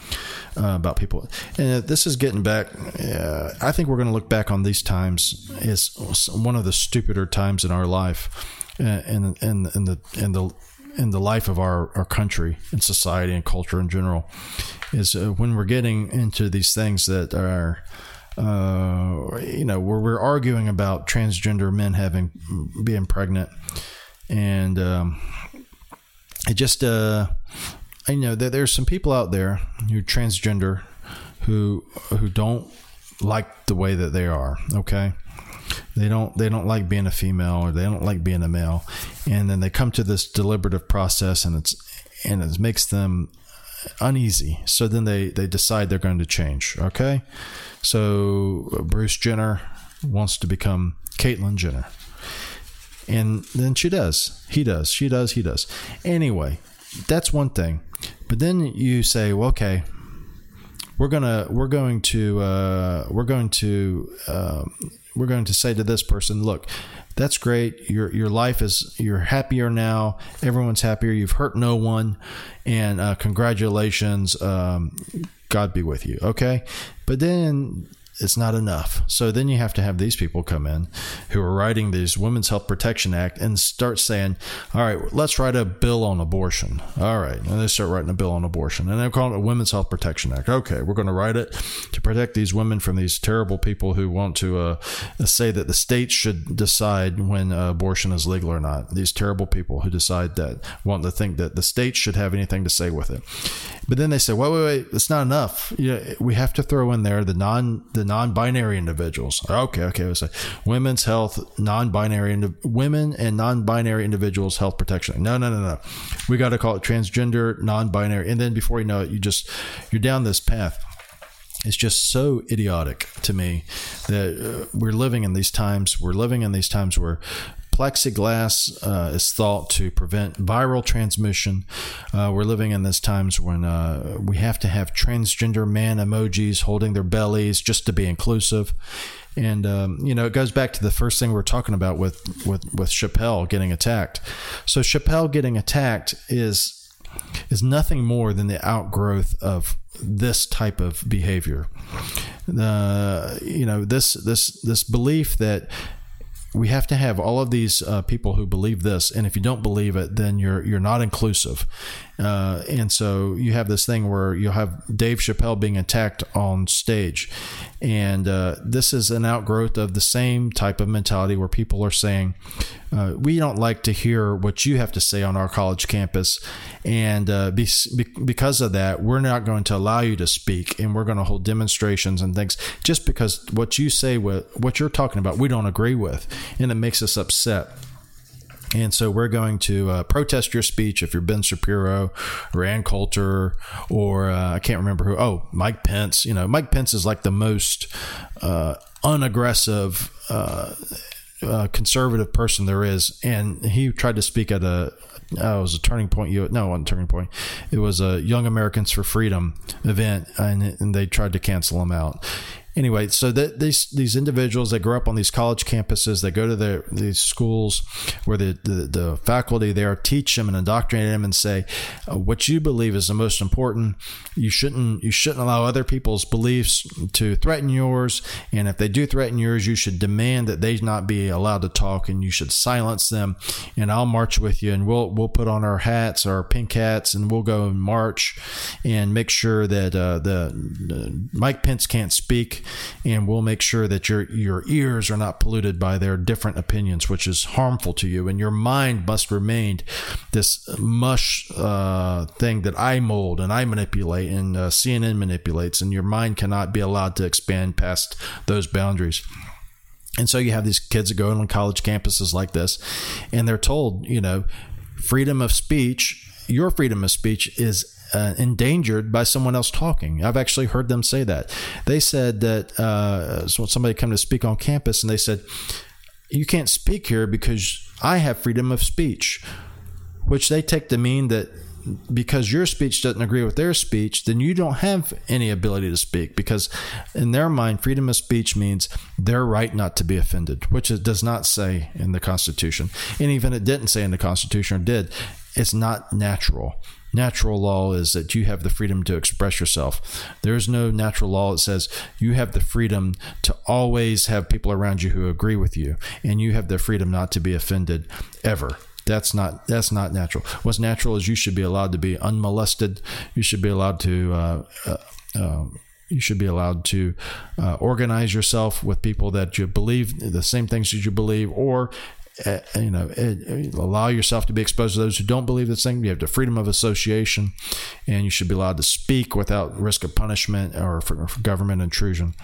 uh, 0.58 0.74
about 0.76 0.96
people. 0.96 1.28
And 1.56 1.84
this 1.84 2.06
is 2.06 2.16
getting 2.16 2.42
back. 2.42 2.68
Uh, 2.98 3.50
I 3.60 3.72
think 3.72 3.88
we're 3.88 3.96
going 3.96 4.08
to 4.08 4.12
look 4.12 4.28
back 4.28 4.50
on 4.50 4.62
these 4.62 4.82
times 4.82 5.50
as 5.60 5.92
one 6.28 6.56
of 6.56 6.64
the 6.64 6.72
stupider 6.72 7.26
times 7.26 7.64
in 7.64 7.70
our 7.70 7.86
life, 7.86 8.46
and 8.78 9.36
uh, 9.36 9.46
in 9.46 9.70
in 9.74 9.84
the 9.84 9.98
in 10.14 10.32
the 10.32 10.50
in 10.98 11.10
the 11.10 11.20
life 11.20 11.48
of 11.48 11.58
our, 11.58 11.90
our 11.96 12.04
country 12.04 12.58
and 12.72 12.82
society 12.82 13.32
and 13.32 13.44
culture 13.44 13.80
in 13.80 13.88
general 13.88 14.28
is 14.92 15.14
uh, 15.14 15.28
when 15.30 15.54
we're 15.54 15.64
getting 15.64 16.10
into 16.10 16.50
these 16.50 16.74
things 16.74 17.06
that 17.06 17.32
are 17.32 17.82
uh, 18.36 19.38
you 19.40 19.64
know 19.64 19.80
where 19.80 19.98
we're 19.98 20.20
arguing 20.20 20.68
about 20.68 21.06
transgender 21.06 21.72
men 21.72 21.94
having 21.94 22.30
being 22.84 23.06
pregnant 23.06 23.48
and 24.28 24.78
um, 24.78 25.20
it 26.48 26.54
just 26.54 26.84
uh, 26.84 27.28
I 28.06 28.14
know 28.14 28.34
there's 28.34 28.72
some 28.72 28.84
people 28.84 29.12
out 29.12 29.30
there 29.32 29.56
who 29.90 30.02
transgender 30.02 30.82
who 31.42 31.84
who 32.10 32.28
don't 32.28 32.70
like 33.20 33.66
the 33.66 33.74
way 33.74 33.94
that 33.94 34.12
they 34.12 34.26
are. 34.26 34.56
Okay, 34.74 35.12
they 35.96 36.08
don't 36.08 36.36
they 36.36 36.48
don't 36.48 36.66
like 36.66 36.88
being 36.88 37.06
a 37.06 37.10
female 37.10 37.62
or 37.62 37.72
they 37.72 37.84
don't 37.84 38.04
like 38.04 38.22
being 38.22 38.42
a 38.42 38.48
male, 38.48 38.84
and 39.30 39.48
then 39.48 39.60
they 39.60 39.70
come 39.70 39.90
to 39.92 40.04
this 40.04 40.30
deliberative 40.30 40.88
process 40.88 41.44
and 41.44 41.56
it's 41.56 41.76
and 42.24 42.42
it 42.42 42.58
makes 42.58 42.86
them 42.86 43.30
uneasy. 44.00 44.60
So 44.64 44.88
then 44.88 45.04
they 45.04 45.28
they 45.28 45.46
decide 45.46 45.90
they're 45.90 45.98
going 45.98 46.18
to 46.18 46.26
change. 46.26 46.76
Okay, 46.78 47.22
so 47.82 48.84
Bruce 48.84 49.16
Jenner 49.16 49.60
wants 50.02 50.36
to 50.38 50.46
become 50.46 50.96
Caitlyn 51.18 51.56
Jenner. 51.56 51.86
And 53.08 53.44
then 53.54 53.74
she 53.74 53.88
does. 53.88 54.44
He 54.50 54.62
does. 54.62 54.90
She 54.90 55.08
does. 55.08 55.32
He 55.32 55.42
does. 55.42 55.66
Anyway, 56.04 56.58
that's 57.06 57.32
one 57.32 57.48
thing. 57.50 57.80
But 58.28 58.38
then 58.38 58.60
you 58.60 59.02
say, 59.02 59.32
well, 59.32 59.48
okay, 59.48 59.82
we're 60.98 61.08
gonna 61.08 61.46
we're 61.48 61.68
going 61.68 62.02
to 62.02 62.40
uh, 62.40 63.06
we're 63.10 63.24
going 63.24 63.48
to 63.48 64.12
uh, 64.26 64.64
we're 65.18 65.26
going 65.26 65.44
to 65.44 65.54
say 65.54 65.74
to 65.74 65.84
this 65.84 66.02
person, 66.02 66.42
look, 66.42 66.66
that's 67.16 67.36
great. 67.36 67.90
Your 67.90 68.12
your 68.14 68.28
life 68.28 68.62
is 68.62 68.94
you're 68.98 69.18
happier 69.18 69.68
now. 69.68 70.18
Everyone's 70.42 70.82
happier. 70.82 71.10
You've 71.10 71.32
hurt 71.32 71.56
no 71.56 71.74
one, 71.74 72.16
and 72.64 73.00
uh, 73.00 73.16
congratulations. 73.16 74.40
Um, 74.40 74.96
God 75.48 75.74
be 75.74 75.82
with 75.82 76.06
you. 76.06 76.18
Okay, 76.22 76.62
but 77.06 77.18
then 77.18 77.88
it's 78.20 78.36
not 78.36 78.54
enough. 78.54 79.02
So 79.06 79.30
then 79.30 79.48
you 79.48 79.58
have 79.58 79.74
to 79.74 79.82
have 79.82 79.98
these 79.98 80.16
people 80.16 80.42
come 80.42 80.66
in 80.66 80.88
who 81.30 81.40
are 81.40 81.54
writing 81.54 81.90
these 81.90 82.18
Women's 82.18 82.48
Health 82.48 82.66
Protection 82.66 83.14
Act 83.14 83.38
and 83.38 83.58
start 83.58 83.98
saying, 83.98 84.36
all 84.74 84.82
right, 84.82 85.12
let's 85.12 85.38
write 85.38 85.56
a 85.56 85.64
bill 85.64 86.04
on 86.04 86.20
abortion. 86.20 86.82
All 86.98 87.20
right. 87.20 87.38
And 87.38 87.60
they 87.60 87.66
start 87.66 87.90
writing 87.90 88.10
a 88.10 88.14
bill 88.14 88.32
on 88.32 88.44
abortion. 88.44 88.88
And 88.88 89.00
they're 89.00 89.10
calling 89.10 89.34
it 89.34 89.36
a 89.36 89.40
Women's 89.40 89.70
Health 89.70 89.90
Protection 89.90 90.32
Act. 90.32 90.48
Okay, 90.48 90.82
we're 90.82 90.94
going 90.94 91.06
to 91.06 91.12
write 91.12 91.36
it 91.36 91.52
to 91.92 92.00
protect 92.00 92.34
these 92.34 92.52
women 92.52 92.80
from 92.80 92.96
these 92.96 93.18
terrible 93.18 93.58
people 93.58 93.94
who 93.94 94.08
want 94.08 94.36
to 94.36 94.58
uh, 94.58 94.80
say 95.24 95.50
that 95.50 95.66
the 95.66 95.74
state 95.74 96.10
should 96.10 96.56
decide 96.56 97.20
when 97.20 97.52
uh, 97.52 97.70
abortion 97.70 98.12
is 98.12 98.26
legal 98.26 98.50
or 98.50 98.60
not. 98.60 98.94
These 98.94 99.12
terrible 99.12 99.46
people 99.46 99.80
who 99.80 99.90
decide 99.90 100.36
that, 100.36 100.64
want 100.84 101.02
to 101.02 101.10
think 101.10 101.36
that 101.36 101.54
the 101.54 101.62
state 101.62 101.96
should 101.96 102.16
have 102.16 102.34
anything 102.34 102.64
to 102.64 102.70
say 102.70 102.90
with 102.90 103.10
it. 103.10 103.22
But 103.88 103.98
then 103.98 104.10
they 104.10 104.18
say, 104.18 104.32
wait, 104.32 104.52
wait, 104.52 104.64
wait, 104.64 104.86
it's 104.92 105.08
not 105.08 105.22
enough. 105.22 105.72
Yeah, 105.78 106.14
we 106.20 106.34
have 106.34 106.52
to 106.54 106.62
throw 106.62 106.92
in 106.92 107.02
there 107.02 107.24
the 107.24 107.34
non 107.34 107.84
the 107.94 108.04
non-binary 108.08 108.76
individuals. 108.76 109.48
Okay, 109.48 109.84
okay, 109.84 110.04
let's 110.04 110.20
say 110.20 110.28
women's 110.64 111.04
health, 111.04 111.38
non-binary 111.58 112.36
women 112.64 113.14
and 113.16 113.36
non-binary 113.36 114.04
individuals 114.04 114.56
health 114.56 114.76
protection. 114.78 115.22
No, 115.22 115.38
no, 115.38 115.50
no, 115.50 115.60
no. 115.60 115.78
We 116.28 116.36
got 116.36 116.48
to 116.48 116.58
call 116.58 116.74
it 116.74 116.82
transgender, 116.82 117.62
non-binary, 117.62 118.28
and 118.28 118.40
then 118.40 118.54
before 118.54 118.80
you 118.80 118.86
know 118.86 119.02
it, 119.02 119.10
you 119.10 119.20
just 119.20 119.48
you're 119.92 120.00
down 120.00 120.24
this 120.24 120.40
path. 120.40 120.84
It's 121.64 121.76
just 121.76 122.10
so 122.10 122.42
idiotic 122.50 123.08
to 123.22 123.32
me 123.32 123.64
that 124.06 124.38
uh, 124.38 124.66
we're 124.72 124.92
living 124.92 125.24
in 125.24 125.32
these 125.32 125.50
times. 125.50 126.00
We're 126.00 126.12
living 126.12 126.42
in 126.42 126.52
these 126.52 126.68
times 126.68 126.98
where 126.98 127.18
plexiglass 127.78 128.76
uh, 128.82 129.14
is 129.14 129.32
thought 129.32 129.70
to 129.70 129.88
prevent 129.92 130.44
viral 130.44 130.84
transmission. 130.84 131.64
Uh, 132.12 132.32
we're 132.34 132.42
living 132.42 132.72
in 132.72 132.82
these 132.82 132.98
times 132.98 133.38
when 133.38 133.64
uh, 133.64 134.18
we 134.20 134.36
have 134.36 134.58
to 134.58 134.66
have 134.66 134.92
transgender 134.92 135.66
man 135.66 135.98
emojis 135.98 136.62
holding 136.62 136.92
their 136.92 137.04
bellies 137.04 137.60
just 137.60 137.86
to 137.86 137.92
be 137.92 138.04
inclusive. 138.04 138.74
And 139.36 139.64
um, 139.64 139.98
you 140.02 140.12
know, 140.12 140.26
it 140.26 140.32
goes 140.32 140.50
back 140.50 140.72
to 140.72 140.82
the 140.82 140.90
first 140.90 141.20
thing 141.20 141.32
we 141.32 141.38
are 141.38 141.44
talking 141.44 141.74
about 141.74 141.98
with 141.98 142.44
with 142.44 142.64
with 142.74 142.90
Chappelle 142.90 143.48
getting 143.48 143.70
attacked. 143.70 144.20
So 144.66 144.80
Chappelle 144.80 145.30
getting 145.30 145.56
attacked 145.56 146.16
is 146.28 146.90
is 147.48 147.62
nothing 147.62 148.02
more 148.02 148.32
than 148.32 148.48
the 148.48 148.64
outgrowth 148.68 149.40
of 149.40 149.76
this 150.02 150.46
type 150.46 150.80
of 150.80 151.04
behavior. 151.08 151.68
Uh, 152.58 153.36
you 153.40 153.64
know, 153.64 153.84
this 153.84 154.14
this 154.14 154.60
this 154.62 154.82
belief 154.82 155.36
that 155.36 155.70
we 156.58 156.68
have 156.68 156.86
to 156.88 156.96
have 156.96 157.18
all 157.20 157.40
of 157.40 157.50
these 157.50 157.82
uh, 157.82 158.02
people 158.02 158.34
who 158.34 158.46
believe 158.46 158.82
this, 158.82 159.10
and 159.10 159.26
if 159.26 159.36
you 159.36 159.42
don't 159.42 159.62
believe 159.62 159.96
it, 159.96 160.16
then 160.16 160.38
you're 160.38 160.64
you're 160.64 160.80
not 160.80 161.00
inclusive. 161.00 161.66
Uh, 162.18 162.62
and 162.68 162.90
so 162.90 163.34
you 163.34 163.52
have 163.52 163.68
this 163.68 163.86
thing 163.86 164.10
where 164.10 164.34
you'll 164.34 164.52
have 164.52 164.82
Dave 164.94 165.18
Chappelle 165.18 165.58
being 165.58 165.76
attacked 165.76 166.24
on 166.34 166.66
stage, 166.66 167.30
and 167.80 168.26
uh, 168.26 168.56
this 168.64 168.92
is 168.92 169.10
an 169.12 169.24
outgrowth 169.24 169.78
of 169.78 169.94
the 169.94 170.00
same 170.00 170.50
type 170.50 170.80
of 170.80 170.88
mentality 170.88 171.36
where 171.36 171.46
people 171.46 171.84
are 171.84 171.92
saying, 171.92 172.34
uh, 172.90 173.14
"We 173.16 173.38
don't 173.38 173.56
like 173.56 173.84
to 173.84 173.92
hear 173.92 174.34
what 174.34 174.66
you 174.66 174.78
have 174.78 174.90
to 174.92 175.00
say 175.00 175.22
on 175.22 175.36
our 175.36 175.48
college 175.48 175.86
campus, 175.86 176.40
and 176.84 177.30
uh, 177.30 177.52
be, 177.52 177.68
because 178.24 178.60
of 178.60 178.72
that, 178.72 179.00
we're 179.00 179.20
not 179.20 179.44
going 179.44 179.62
to 179.64 179.76
allow 179.76 180.00
you 180.00 180.16
to 180.16 180.26
speak, 180.26 180.80
and 180.80 180.96
we're 180.96 181.04
going 181.04 181.18
to 181.18 181.24
hold 181.24 181.44
demonstrations 181.44 182.20
and 182.20 182.34
things 182.34 182.56
just 182.82 183.06
because 183.06 183.46
what 183.52 183.78
you 183.78 183.88
say, 183.90 184.18
what 184.18 184.60
what 184.60 184.80
you're 184.80 184.88
talking 184.88 185.20
about, 185.20 185.38
we 185.38 185.46
don't 185.46 185.66
agree 185.66 185.94
with, 185.94 186.26
and 186.58 186.72
it 186.72 186.76
makes 186.76 187.00
us 187.00 187.16
upset." 187.16 187.68
And 188.74 188.92
so 188.92 189.10
we're 189.10 189.28
going 189.28 189.58
to 189.60 189.90
uh, 189.90 190.02
protest 190.02 190.52
your 190.52 190.62
speech 190.62 191.02
if 191.02 191.14
you're 191.14 191.22
Ben 191.22 191.42
Shapiro 191.42 192.12
or 192.54 192.64
Ann 192.64 192.82
Coulter 192.82 193.56
or 193.88 194.30
uh, 194.30 194.54
I 194.54 194.58
can't 194.58 194.78
remember 194.78 195.04
who. 195.04 195.16
Oh, 195.16 195.48
Mike 195.52 195.84
Pence. 195.84 196.24
You 196.24 196.34
know, 196.34 196.46
Mike 196.46 196.70
Pence 196.70 196.92
is 196.92 197.06
like 197.06 197.22
the 197.22 197.30
most 197.30 197.86
uh, 198.42 198.74
unaggressive 199.02 200.10
uh, 200.28 200.74
uh, 201.42 201.68
conservative 201.68 202.32
person 202.32 202.66
there 202.66 202.84
is, 202.84 203.18
and 203.22 203.64
he 203.64 203.90
tried 203.92 204.16
to 204.16 204.22
speak 204.22 204.50
at 204.50 204.62
a 204.62 204.92
uh, 205.38 205.58
it 205.58 205.60
was 205.60 205.74
a 205.74 205.80
turning 205.80 206.08
point. 206.08 206.30
You 206.30 206.48
no, 206.50 206.66
it 206.66 206.68
wasn't 206.70 206.88
turning 206.88 207.06
point. 207.06 207.28
It 207.70 207.78
was 207.78 208.00
a 208.00 208.20
Young 208.20 208.46
Americans 208.46 208.90
for 208.90 209.04
Freedom 209.04 209.54
event, 209.84 210.26
and, 210.38 210.62
and 210.62 210.94
they 210.94 211.06
tried 211.06 211.34
to 211.34 211.38
cancel 211.38 211.82
him 211.82 211.92
out 211.92 212.26
anyway, 212.78 213.08
so 213.08 213.32
these 213.32 213.90
these 213.90 214.14
individuals 214.16 214.70
that 214.70 214.78
grow 214.78 214.96
up 214.96 215.08
on 215.08 215.16
these 215.16 215.30
college 215.30 215.64
campuses, 215.64 216.22
they 216.22 216.30
go 216.30 216.46
to 216.46 216.56
their 216.56 216.84
these 216.92 217.20
schools 217.20 217.82
where 218.24 218.38
the, 218.38 218.58
the, 218.62 218.86
the 218.86 219.16
faculty 219.18 219.72
there 219.72 219.96
teach 219.96 220.36
them 220.36 220.48
and 220.48 220.56
indoctrinate 220.56 221.10
them 221.10 221.24
and 221.24 221.34
say 221.34 221.64
uh, 222.10 222.16
what 222.16 222.46
you 222.48 222.60
believe 222.60 222.94
is 222.94 223.08
the 223.08 223.14
most 223.14 223.40
important. 223.40 223.96
You 224.36 224.48
shouldn't 224.48 225.02
you 225.02 225.10
shouldn't 225.10 225.42
allow 225.42 225.64
other 225.64 225.84
people's 225.84 226.24
beliefs 226.24 226.86
to 227.14 227.36
threaten 227.36 227.68
yours, 227.68 228.22
and 228.52 228.68
if 228.68 228.78
they 228.78 228.88
do 228.88 229.06
threaten 229.06 229.38
yours, 229.38 229.66
you 229.66 229.74
should 229.74 229.98
demand 229.98 230.46
that 230.46 230.60
they 230.60 230.78
not 230.78 231.08
be 231.08 231.28
allowed 231.28 231.62
to 231.62 231.68
talk, 231.68 232.08
and 232.08 232.22
you 232.22 232.30
should 232.30 232.52
silence 232.52 233.08
them. 233.08 233.36
And 233.76 233.90
I'll 233.90 234.06
march 234.06 234.38
with 234.38 234.62
you, 234.62 234.72
and 234.72 234.86
we'll 234.86 235.10
we'll 235.10 235.28
put 235.28 235.48
on 235.48 235.64
our 235.64 235.78
hats, 235.78 236.24
our 236.24 236.44
pink 236.44 236.72
hats, 236.72 237.14
and 237.14 237.30
we'll 237.30 237.42
go 237.42 237.66
and 237.66 237.82
march 237.82 238.38
and 238.84 239.12
make 239.12 239.28
sure 239.28 239.66
that 239.66 239.96
uh, 239.96 240.20
the, 240.20 240.52
the 240.86 241.28
Mike 241.32 241.64
Pence 241.64 241.86
can't 241.86 242.12
speak 242.12 242.62
and 243.04 243.26
we'll 243.26 243.42
make 243.42 243.62
sure 243.62 243.88
that 243.88 244.08
your 244.08 244.30
your 244.30 244.64
ears 244.68 245.10
are 245.10 245.16
not 245.16 245.40
polluted 245.40 245.78
by 245.78 245.98
their 245.98 246.16
different 246.16 246.58
opinions, 246.58 247.08
which 247.08 247.26
is 247.26 247.44
harmful 247.44 247.92
to 247.94 248.08
you, 248.08 248.28
and 248.28 248.38
your 248.38 248.50
mind 248.50 249.06
must 249.06 249.30
remain 249.30 249.80
this 250.32 250.68
mush 250.78 251.50
uh, 251.56 252.26
thing 252.26 252.62
that 252.62 252.78
I 252.78 253.00
mold 253.00 253.40
and 253.40 253.52
I 253.52 253.64
manipulate 253.64 254.30
and 254.30 254.56
uh, 254.56 254.68
CNN 254.68 255.16
manipulates, 255.18 255.80
and 255.80 255.92
your 255.92 256.02
mind 256.02 256.36
cannot 256.36 256.72
be 256.72 256.80
allowed 256.80 257.16
to 257.16 257.24
expand 257.24 257.76
past 257.76 258.16
those 258.46 258.66
boundaries. 258.66 259.22
And 260.18 260.28
so 260.28 260.38
you 260.38 260.50
have 260.50 260.64
these 260.64 260.80
kids 260.80 261.10
that 261.10 261.16
go 261.16 261.30
on 261.30 261.46
college 261.46 261.82
campuses 261.82 262.34
like 262.34 262.52
this, 262.52 262.78
and 263.32 263.46
they're 263.46 263.56
told, 263.58 264.06
you 264.06 264.20
know, 264.20 264.44
freedom 264.96 265.40
of 265.40 265.52
speech. 265.52 266.24
Your 266.48 266.70
freedom 266.70 267.04
of 267.04 267.10
speech 267.10 267.58
is 267.58 267.97
uh, 268.14 268.34
endangered 268.38 269.12
by 269.12 269.24
someone 269.24 269.54
else 269.54 269.70
talking. 269.70 270.24
I've 270.24 270.36
actually 270.36 270.66
heard 270.66 270.88
them 270.88 271.02
say 271.02 271.24
that. 271.24 271.54
They 271.86 272.00
said 272.00 272.40
that 272.40 272.78
uh, 272.78 273.46
so 273.46 273.66
somebody 273.66 273.94
come 273.94 274.10
to 274.10 274.18
speak 274.18 274.44
on 274.44 274.56
campus 274.56 275.02
and 275.02 275.10
they 275.10 275.16
said, 275.16 275.42
"You 276.30 276.46
can't 276.46 276.68
speak 276.68 277.06
here 277.06 277.26
because 277.26 277.86
I 278.02 278.18
have 278.18 278.38
freedom 278.38 278.72
of 278.72 278.82
speech," 278.82 279.44
which 280.26 280.48
they 280.48 280.62
take 280.62 280.88
to 280.90 280.98
mean 280.98 281.28
that 281.28 281.48
because 282.12 282.52
your 282.52 282.66
speech 282.66 283.02
doesn't 283.02 283.22
agree 283.22 283.44
with 283.44 283.56
their 283.56 283.72
speech, 283.72 284.24
then 284.24 284.40
you 284.40 284.54
don't 284.54 284.74
have 284.74 285.14
any 285.28 285.50
ability 285.50 285.88
to 285.90 285.96
speak 285.96 286.36
because 286.36 286.68
in 287.14 287.32
their 287.32 287.48
mind, 287.48 287.82
freedom 287.82 288.08
of 288.08 288.16
speech 288.16 288.56
means 288.56 288.88
their 289.18 289.44
right 289.44 289.74
not 289.74 289.96
to 289.96 290.04
be 290.04 290.16
offended, 290.16 290.70
which 290.70 290.90
it 290.90 291.02
does 291.02 291.22
not 291.22 291.46
say 291.46 291.90
in 291.94 292.12
the 292.12 292.20
Constitution. 292.20 292.90
And 293.18 293.30
even 293.30 293.52
it 293.52 293.64
didn't 293.64 293.88
say 293.88 294.02
in 294.02 294.10
the 294.10 294.18
Constitution 294.18 294.80
or 294.80 294.84
did, 294.84 295.12
it's 295.56 295.74
not 295.74 296.12
natural 296.12 296.74
natural 297.12 297.60
law 297.60 297.92
is 297.92 298.12
that 298.12 298.34
you 298.34 298.44
have 298.44 298.62
the 298.62 298.70
freedom 298.70 299.02
to 299.04 299.16
express 299.16 299.60
yourself. 299.60 300.26
There 300.42 300.54
is 300.54 300.68
no 300.68 300.90
natural 300.90 301.30
law 301.30 301.52
that 301.52 301.58
says 301.58 301.88
you 302.18 302.34
have 302.34 302.52
the 302.52 302.60
freedom 302.60 303.14
to 303.42 303.56
always 303.66 304.26
have 304.26 304.48
people 304.48 304.72
around 304.72 305.02
you 305.02 305.10
who 305.10 305.28
agree 305.28 305.56
with 305.56 305.76
you, 305.76 305.96
and 306.22 306.40
you 306.40 306.52
have 306.52 306.68
the 306.68 306.78
freedom 306.78 307.10
not 307.10 307.32
to 307.32 307.40
be 307.40 307.54
offended 307.54 308.08
ever. 308.44 308.78
That's 309.06 309.32
not 309.32 309.66
that's 309.66 309.90
not 309.90 310.12
natural. 310.12 310.44
What's 310.62 310.78
natural 310.78 311.16
is 311.16 311.26
you 311.26 311.34
should 311.34 311.54
be 311.54 311.62
allowed 311.62 311.92
to 311.92 311.98
be 311.98 312.18
unmolested. 312.18 313.00
You 313.34 313.42
should 313.42 313.62
be 313.62 313.70
allowed 313.70 314.00
to. 314.00 314.32
Uh, 314.32 314.62
uh, 314.86 314.96
uh, 315.34 315.64
you 316.08 316.20
should 316.20 316.38
be 316.38 316.46
allowed 316.46 316.84
to 316.86 317.14
uh, 317.58 317.74
organize 317.74 318.32
yourself 318.32 318.82
with 318.82 319.02
people 319.02 319.30
that 319.32 319.58
you 319.58 319.66
believe 319.66 320.32
the 320.32 320.42
same 320.42 320.66
things 320.66 320.94
as 320.94 321.04
you 321.04 321.10
believe, 321.10 321.52
or 321.52 321.90
uh, 322.44 322.60
you 322.76 322.90
know, 322.90 323.10
uh, 323.16 323.80
allow 323.80 324.08
yourself 324.08 324.46
to 324.46 324.52
be 324.52 324.62
exposed 324.62 324.94
to 324.94 325.00
those 325.00 325.18
who 325.18 325.24
don't 325.24 325.46
believe 325.46 325.68
this 325.68 325.82
thing. 325.82 326.02
You 326.02 326.10
have 326.10 326.18
the 326.18 326.26
freedom 326.26 326.56
of 326.56 326.68
association, 326.68 327.52
and 328.06 328.24
you 328.24 328.30
should 328.30 328.48
be 328.48 328.54
allowed 328.54 328.76
to 328.76 328.82
speak 328.82 329.34
without 329.34 329.78
risk 329.78 330.04
of 330.04 330.14
punishment 330.14 330.74
or 330.76 331.00
for, 331.00 331.26
for 331.26 331.40
government 331.40 331.82
intrusion. 331.82 332.34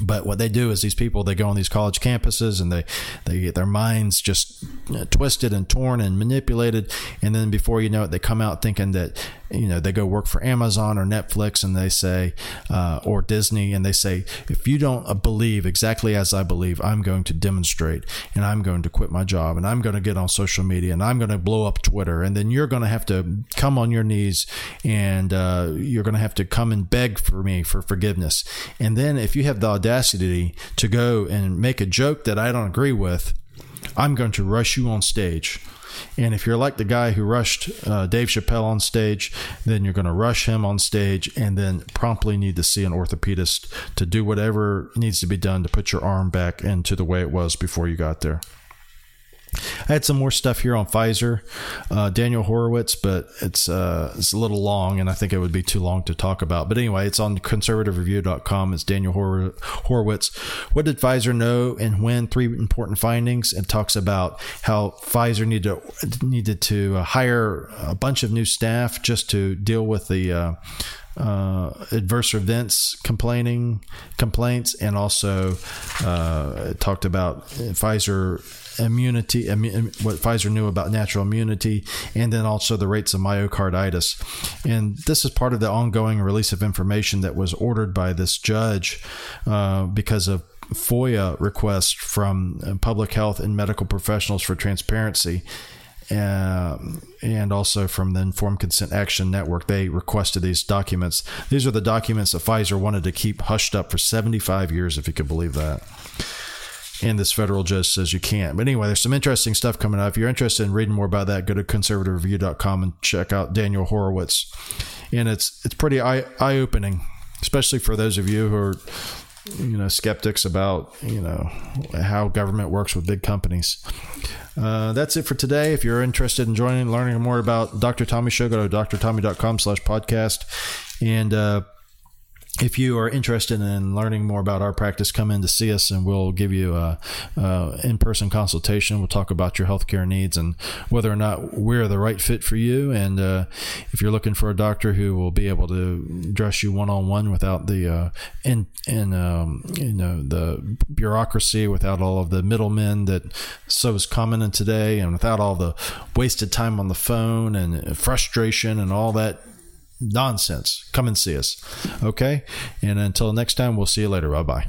But 0.00 0.24
what 0.24 0.38
they 0.38 0.48
do 0.48 0.70
is 0.70 0.80
these 0.80 0.94
people 0.94 1.22
they 1.22 1.34
go 1.34 1.48
on 1.48 1.56
these 1.56 1.68
college 1.68 2.00
campuses 2.00 2.60
and 2.60 2.72
they 2.72 2.84
they 3.26 3.40
get 3.40 3.54
their 3.54 3.66
minds 3.66 4.22
just 4.22 4.64
twisted 5.10 5.52
and 5.52 5.68
torn 5.68 6.00
and 6.00 6.18
manipulated, 6.18 6.90
and 7.20 7.34
then 7.34 7.50
before 7.50 7.82
you 7.82 7.90
know 7.90 8.04
it, 8.04 8.10
they 8.10 8.18
come 8.18 8.40
out 8.40 8.62
thinking 8.62 8.92
that 8.92 9.28
you 9.50 9.68
know 9.68 9.80
they 9.80 9.92
go 9.92 10.06
work 10.06 10.26
for 10.26 10.42
Amazon 10.42 10.96
or 10.96 11.04
Netflix 11.04 11.62
and 11.62 11.76
they 11.76 11.88
say 11.88 12.34
uh, 12.70 13.00
or 13.04 13.20
Disney 13.20 13.72
and 13.72 13.84
they 13.84 13.92
say 13.92 14.24
if 14.48 14.66
you 14.66 14.78
don't 14.78 15.06
uh, 15.06 15.14
believe 15.14 15.66
exactly 15.66 16.16
as 16.16 16.32
I 16.32 16.42
believe, 16.42 16.80
I'm 16.80 17.02
going 17.02 17.24
to 17.24 17.34
demonstrate 17.34 18.04
and 18.34 18.44
I'm 18.44 18.62
going 18.62 18.82
to 18.82 18.88
quit 18.88 19.10
my 19.10 19.24
job 19.24 19.56
and 19.56 19.66
I'm 19.66 19.82
going 19.82 19.94
to 19.94 20.00
get 20.00 20.16
on 20.16 20.28
social 20.28 20.64
media 20.64 20.92
and 20.92 21.02
I'm 21.02 21.18
going 21.18 21.30
to 21.30 21.38
blow 21.38 21.66
up 21.66 21.82
Twitter 21.82 22.22
and 22.22 22.36
then 22.36 22.50
you're 22.50 22.66
going 22.66 22.82
to 22.82 22.88
have 22.88 23.04
to 23.06 23.44
come 23.56 23.78
on 23.78 23.90
your 23.90 24.04
knees 24.04 24.46
and 24.84 25.32
uh, 25.32 25.72
you're 25.74 26.02
going 26.02 26.14
to 26.14 26.20
have 26.20 26.34
to 26.36 26.44
come 26.44 26.72
and 26.72 26.88
beg 26.88 27.18
for 27.18 27.42
me 27.42 27.62
for 27.62 27.82
forgiveness. 27.82 28.44
And 28.80 28.96
then 28.96 29.18
if 29.18 29.36
you 29.36 29.44
have 29.44 29.60
the 29.60 29.68
audacity 29.82 30.54
to 30.76 30.86
go 30.86 31.26
and 31.26 31.58
make 31.58 31.80
a 31.80 31.86
joke 31.86 32.22
that 32.22 32.38
I 32.38 32.52
don't 32.52 32.68
agree 32.68 32.92
with, 32.92 33.34
I'm 33.96 34.14
going 34.14 34.30
to 34.32 34.44
rush 34.44 34.76
you 34.76 34.88
on 34.88 35.02
stage. 35.02 35.58
And 36.16 36.32
if 36.32 36.46
you're 36.46 36.56
like 36.56 36.76
the 36.76 36.84
guy 36.84 37.10
who 37.10 37.24
rushed 37.24 37.68
uh, 37.86 38.06
Dave 38.06 38.28
Chappelle 38.28 38.62
on 38.62 38.78
stage, 38.78 39.32
then 39.66 39.84
you're 39.84 39.92
going 39.92 40.06
to 40.06 40.12
rush 40.12 40.46
him 40.46 40.64
on 40.64 40.78
stage 40.78 41.36
and 41.36 41.58
then 41.58 41.80
promptly 41.94 42.36
need 42.36 42.54
to 42.56 42.62
see 42.62 42.84
an 42.84 42.92
orthopedist 42.92 43.70
to 43.96 44.06
do 44.06 44.24
whatever 44.24 44.90
needs 44.94 45.18
to 45.20 45.26
be 45.26 45.36
done 45.36 45.64
to 45.64 45.68
put 45.68 45.90
your 45.90 46.02
arm 46.02 46.30
back 46.30 46.62
into 46.62 46.94
the 46.94 47.04
way 47.04 47.20
it 47.20 47.32
was 47.32 47.56
before 47.56 47.88
you 47.88 47.96
got 47.96 48.20
there. 48.20 48.40
I 49.88 49.92
had 49.92 50.04
some 50.04 50.16
more 50.16 50.30
stuff 50.30 50.60
here 50.60 50.74
on 50.74 50.86
Pfizer, 50.86 51.40
uh, 51.90 52.10
Daniel 52.10 52.42
Horowitz, 52.42 52.94
but 52.94 53.28
it's 53.40 53.68
uh, 53.68 54.14
it's 54.16 54.32
a 54.32 54.38
little 54.38 54.62
long, 54.62 55.00
and 55.00 55.10
I 55.10 55.14
think 55.14 55.32
it 55.32 55.38
would 55.38 55.52
be 55.52 55.62
too 55.62 55.80
long 55.80 56.02
to 56.04 56.14
talk 56.14 56.42
about. 56.42 56.68
But 56.68 56.78
anyway, 56.78 57.06
it's 57.06 57.20
on 57.20 57.38
conservativereview.com. 57.38 58.74
It's 58.74 58.84
Daniel 58.84 59.12
Hor- 59.12 59.54
Horowitz. 59.60 60.36
What 60.72 60.84
did 60.84 61.00
Pfizer 61.00 61.34
know 61.34 61.76
and 61.78 62.02
when? 62.02 62.28
Three 62.28 62.46
important 62.46 62.98
findings. 62.98 63.52
It 63.52 63.68
talks 63.68 63.96
about 63.96 64.40
how 64.62 64.94
Pfizer 65.02 65.46
needed 65.46 65.62
to, 65.64 66.26
needed 66.26 66.60
to 66.62 66.96
hire 66.96 67.68
a 67.78 67.94
bunch 67.94 68.22
of 68.22 68.32
new 68.32 68.44
staff 68.44 69.02
just 69.02 69.28
to 69.30 69.54
deal 69.54 69.86
with 69.86 70.08
the. 70.08 70.32
Uh, 70.32 70.54
uh, 71.14 71.84
adverse 71.92 72.32
events 72.32 72.96
complaining 73.02 73.84
complaints 74.16 74.74
and 74.80 74.96
also 74.96 75.54
uh, 76.00 76.72
talked 76.74 77.04
about 77.04 77.48
Pfizer 77.48 78.40
immunity, 78.78 79.48
what 79.48 80.16
Pfizer 80.16 80.50
knew 80.50 80.66
about 80.66 80.90
natural 80.90 81.24
immunity, 81.24 81.84
and 82.14 82.32
then 82.32 82.44
also 82.44 82.76
the 82.76 82.88
rates 82.88 83.14
of 83.14 83.20
myocarditis. 83.20 84.20
And 84.64 84.98
this 84.98 85.24
is 85.24 85.30
part 85.30 85.52
of 85.52 85.60
the 85.60 85.70
ongoing 85.70 86.20
release 86.20 86.52
of 86.52 86.62
information 86.62 87.20
that 87.22 87.36
was 87.36 87.54
ordered 87.54 87.94
by 87.94 88.12
this 88.12 88.38
judge 88.38 89.02
uh, 89.46 89.86
because 89.86 90.28
of 90.28 90.42
FOIA 90.74 91.38
requests 91.40 91.92
from 91.92 92.78
public 92.80 93.12
health 93.12 93.40
and 93.40 93.56
medical 93.56 93.86
professionals 93.86 94.42
for 94.42 94.54
transparency. 94.54 95.42
Uh, 96.10 96.78
and 97.22 97.52
also 97.52 97.86
from 97.86 98.12
the 98.12 98.20
Informed 98.20 98.60
Consent 98.60 98.92
Action 98.92 99.30
Network. 99.30 99.66
They 99.66 99.88
requested 99.88 100.42
these 100.42 100.62
documents. 100.62 101.22
These 101.48 101.66
are 101.66 101.70
the 101.70 101.80
documents 101.80 102.32
that 102.32 102.42
Pfizer 102.42 102.78
wanted 102.78 103.04
to 103.04 103.12
keep 103.12 103.42
hushed 103.42 103.74
up 103.74 103.90
for 103.90 103.96
75 103.96 104.72
years, 104.72 104.98
if 104.98 105.06
you 105.06 105.14
could 105.14 105.28
believe 105.28 105.54
that 105.54 105.80
and 107.02 107.18
this 107.18 107.32
federal 107.32 107.64
judge 107.64 107.88
says 107.88 108.12
you 108.12 108.20
can't. 108.20 108.56
But 108.56 108.62
anyway, 108.62 108.86
there's 108.86 109.00
some 109.00 109.12
interesting 109.12 109.54
stuff 109.54 109.78
coming 109.78 110.00
up. 110.00 110.10
If 110.10 110.16
you're 110.16 110.28
interested 110.28 110.64
in 110.64 110.72
reading 110.72 110.94
more 110.94 111.06
about 111.06 111.26
that, 111.26 111.46
go 111.46 111.54
to 111.54 111.64
conservativereview.com 111.64 112.82
and 112.82 113.02
check 113.02 113.32
out 113.32 113.52
Daniel 113.52 113.84
Horowitz. 113.84 114.52
And 115.12 115.28
it's 115.28 115.64
it's 115.64 115.74
pretty 115.74 116.00
eye 116.00 116.24
eye 116.40 116.56
opening, 116.58 117.02
especially 117.40 117.78
for 117.78 117.96
those 117.96 118.18
of 118.18 118.28
you 118.28 118.48
who 118.48 118.56
are 118.56 118.74
you 119.58 119.76
know 119.76 119.88
skeptics 119.88 120.44
about 120.44 120.94
you 121.02 121.20
know 121.20 121.50
how 122.00 122.28
government 122.28 122.70
works 122.70 122.94
with 122.94 123.06
big 123.06 123.22
companies. 123.22 123.84
Uh, 124.56 124.92
that's 124.92 125.16
it 125.16 125.22
for 125.22 125.34
today. 125.34 125.72
If 125.72 125.84
you're 125.84 126.02
interested 126.02 126.46
in 126.46 126.54
joining, 126.54 126.90
learning 126.90 127.20
more 127.20 127.38
about 127.38 127.80
Dr. 127.80 128.04
Tommy 128.04 128.30
Show, 128.30 128.48
go 128.48 128.68
to 128.68 128.76
drtommy.com 128.76 129.58
slash 129.58 129.78
podcast. 129.82 130.44
And 131.00 131.32
uh, 131.32 131.62
if 132.60 132.78
you 132.78 132.98
are 132.98 133.08
interested 133.08 133.60
in 133.62 133.94
learning 133.94 134.24
more 134.24 134.40
about 134.40 134.60
our 134.60 134.74
practice, 134.74 135.10
come 135.10 135.30
in 135.30 135.40
to 135.40 135.48
see 135.48 135.72
us 135.72 135.90
and 135.90 136.04
we'll 136.04 136.32
give 136.32 136.52
you 136.52 136.76
a, 136.76 136.98
a 137.36 137.80
in-person 137.82 138.28
consultation. 138.28 138.98
We'll 138.98 139.08
talk 139.08 139.30
about 139.30 139.58
your 139.58 139.66
healthcare 139.66 140.06
needs 140.06 140.36
and 140.36 140.54
whether 140.90 141.10
or 141.10 141.16
not 141.16 141.54
we're 141.54 141.88
the 141.88 141.98
right 141.98 142.20
fit 142.20 142.44
for 142.44 142.56
you. 142.56 142.92
And 142.92 143.18
uh, 143.18 143.46
if 143.92 144.02
you're 144.02 144.10
looking 144.10 144.34
for 144.34 144.50
a 144.50 144.56
doctor 144.56 144.92
who 144.92 145.16
will 145.16 145.30
be 145.30 145.48
able 145.48 145.66
to 145.68 146.04
dress 146.32 146.62
you 146.62 146.72
one-on-one 146.72 147.30
without 147.30 147.66
the 147.66 147.90
uh, 147.90 148.10
in, 148.44 148.66
in 148.86 149.14
um, 149.14 149.64
you 149.74 149.92
know 149.92 150.22
the 150.22 150.76
bureaucracy, 150.92 151.66
without 151.66 152.02
all 152.02 152.18
of 152.18 152.28
the 152.28 152.42
middlemen 152.42 153.06
that 153.06 153.32
so 153.66 153.94
is 153.94 154.04
common 154.04 154.42
in 154.42 154.50
today, 154.50 154.98
and 154.98 155.12
without 155.12 155.40
all 155.40 155.54
the 155.54 155.74
wasted 156.14 156.52
time 156.52 156.78
on 156.78 156.88
the 156.88 156.94
phone 156.94 157.56
and 157.56 157.96
frustration 157.96 158.78
and 158.78 158.92
all 158.92 159.12
that 159.12 159.40
nonsense. 160.02 160.88
Come 160.92 161.08
and 161.08 161.16
see 161.16 161.36
us. 161.36 161.56
Okay. 162.02 162.42
And 162.82 162.98
until 162.98 163.32
next 163.32 163.54
time, 163.54 163.76
we'll 163.76 163.86
see 163.86 164.02
you 164.02 164.08
later. 164.08 164.30
Bye 164.30 164.42
bye. 164.42 164.66